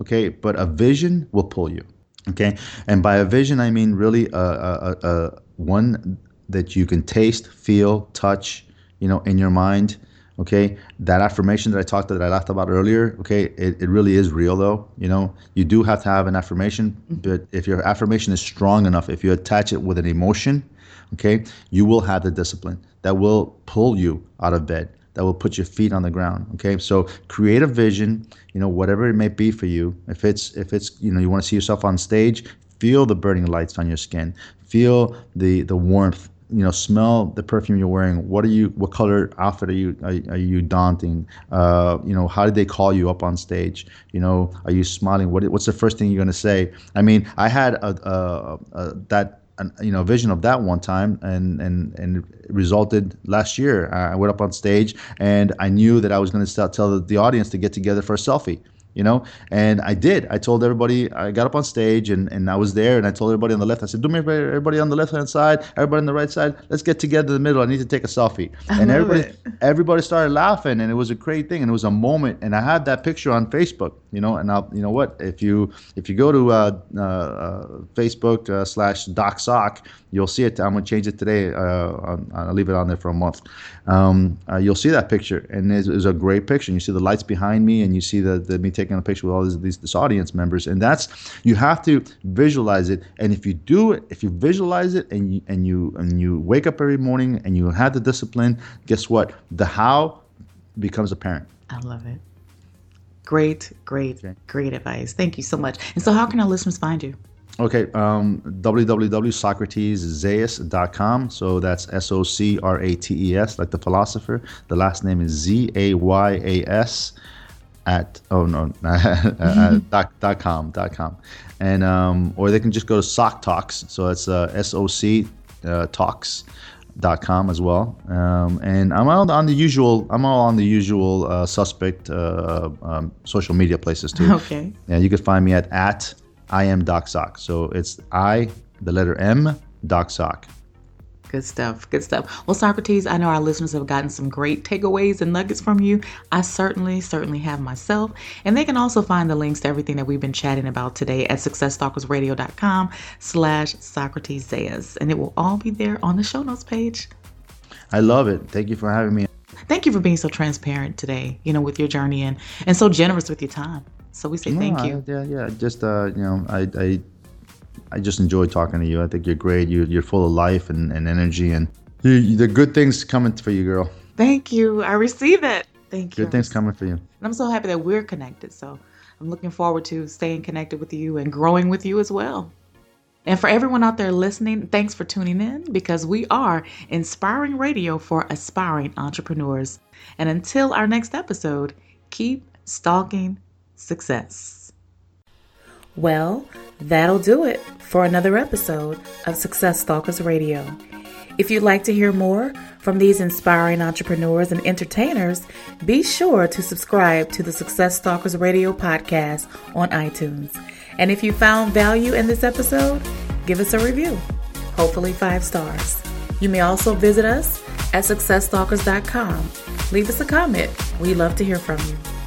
[0.00, 1.82] Okay, but a vision will pull you.
[2.28, 2.56] Okay,
[2.86, 6.18] and by a vision, I mean really a, a, a, a one
[6.48, 8.66] that you can taste, feel, touch,
[8.98, 9.96] you know, in your mind.
[10.40, 13.14] Okay, that affirmation that I talked that I laughed about earlier.
[13.20, 14.88] Okay, it, it really is real though.
[14.96, 17.16] You know, you do have to have an affirmation, mm-hmm.
[17.16, 20.66] but if your affirmation is strong enough, if you attach it with an emotion,
[21.12, 25.34] okay, you will have the discipline that will pull you out of bed, that will
[25.34, 26.46] put your feet on the ground.
[26.54, 28.26] Okay, so create a vision.
[28.54, 29.94] You know, whatever it may be for you.
[30.08, 32.44] If it's if it's you know you want to see yourself on stage,
[32.78, 34.34] feel the burning lights on your skin,
[34.64, 38.28] feel the the warmth you know smell the perfume you're wearing.
[38.28, 41.26] What are you what color outfit are you are, are you daunting?
[41.50, 43.86] Uh, you know how did they call you up on stage?
[44.12, 45.30] You know are you smiling?
[45.30, 46.72] What, what's the first thing you're going to say?
[46.94, 50.80] I mean i had a, a, a that an, you know vision of that one
[50.80, 53.92] time and and and it resulted last year.
[53.92, 57.16] I went up on stage and i knew that i was going to tell the
[57.16, 58.60] audience to get together for a selfie
[58.94, 59.24] you know?
[59.50, 60.26] And i did.
[60.30, 63.10] I told everybody i got up on stage and, and i was there and i
[63.10, 65.12] told everybody on the left i said do me a favor, everybody on the left
[65.12, 67.62] hand side everybody on the right side let's get together in the middle.
[67.62, 68.50] I need to take a selfie.
[68.68, 69.36] I and everybody it.
[69.60, 72.38] everybody started laughing and it was a great thing and it was a moment.
[72.42, 74.36] And i had that picture on facebook you know?
[74.36, 75.16] And i'll you know what?
[75.20, 80.44] If you if you go to uh, uh, uh, facebook uh, slash docsoc you'll see
[80.44, 83.08] it i'm going to change it today uh, I'll, I'll leave it on there for
[83.08, 83.42] a month
[83.86, 86.92] um, uh, you'll see that picture and it's, it's a great picture and you see
[86.92, 89.44] the lights behind me and you see the, the me taking a picture with all
[89.44, 91.08] these, these this audience members and that's
[91.44, 95.34] you have to visualize it and if you do it if you visualize it and
[95.34, 99.08] you and you and you wake up every morning and you have the discipline guess
[99.08, 100.20] what the how
[100.78, 102.20] becomes apparent I love it.
[103.24, 105.12] Great, great, great advice.
[105.12, 105.78] Thank you so much.
[105.94, 107.14] And so, how can our listeners find you?
[107.60, 111.30] Okay, um, www.socrateszayas.com.
[111.30, 114.40] So that's S O C R A T E S, like the philosopher.
[114.68, 117.12] The last name is Z A Y A S
[117.86, 121.16] at oh no uh, dot, dot com dot com
[121.60, 125.26] and um, or they can just go to soc talks so that's uh, s-o-c
[125.64, 126.44] uh, talks
[126.98, 130.64] dot com as well um, and i'm all on the usual i'm all on the
[130.64, 134.72] usual uh, suspect uh, um, social media places too Okay.
[134.88, 136.12] yeah you can find me at at
[136.50, 138.48] i am doc soc so it's i
[138.82, 140.46] the letter m doc soc
[141.30, 141.88] Good stuff.
[141.90, 142.44] Good stuff.
[142.48, 146.00] Well, Socrates, I know our listeners have gotten some great takeaways and nuggets from you.
[146.32, 148.10] I certainly, certainly have myself.
[148.44, 151.26] And they can also find the links to everything that we've been chatting about today
[151.28, 152.90] at successstalkersradio.com
[153.20, 154.98] slash Socrates Zayas.
[155.00, 157.08] And it will all be there on the show notes page.
[157.92, 159.26] i love it thank you for having me
[159.70, 162.88] Thank you for being so transparent today, you know, with your journey and, and so
[162.88, 163.84] generous with your time.
[164.10, 165.04] So we say thank you.
[165.06, 165.48] I- yeah, yeah.
[165.58, 167.00] Just uh, you know, I, I,
[167.92, 169.00] I just enjoy talking to you.
[169.00, 169.68] I think you're great.
[169.68, 171.68] You, you're full of life and, and energy, and
[172.02, 173.88] you, you, the good things coming for you, girl.
[174.16, 174.82] Thank you.
[174.82, 175.68] I receive it.
[175.88, 176.24] Thank you.
[176.24, 176.94] Good things coming for you.
[176.94, 178.52] And I'm so happy that we're connected.
[178.52, 178.76] So
[179.20, 182.50] I'm looking forward to staying connected with you and growing with you as well.
[183.26, 187.98] And for everyone out there listening, thanks for tuning in because we are inspiring radio
[187.98, 189.78] for aspiring entrepreneurs.
[190.18, 191.74] And until our next episode,
[192.10, 193.38] keep stalking
[193.76, 194.72] success.
[195.96, 196.46] Well,
[196.80, 200.64] that'll do it for another episode of Success Stalkers Radio.
[201.36, 205.46] If you'd like to hear more from these inspiring entrepreneurs and entertainers,
[205.84, 210.54] be sure to subscribe to the Success Stalkers Radio podcast on iTunes.
[211.00, 213.00] And if you found value in this episode,
[213.46, 214.16] give us a review,
[214.76, 216.00] hopefully five stars.
[216.40, 217.62] You may also visit us
[217.94, 219.50] at successstalkers.com.
[219.92, 220.70] Leave us a comment.
[221.00, 222.19] We love to hear from you.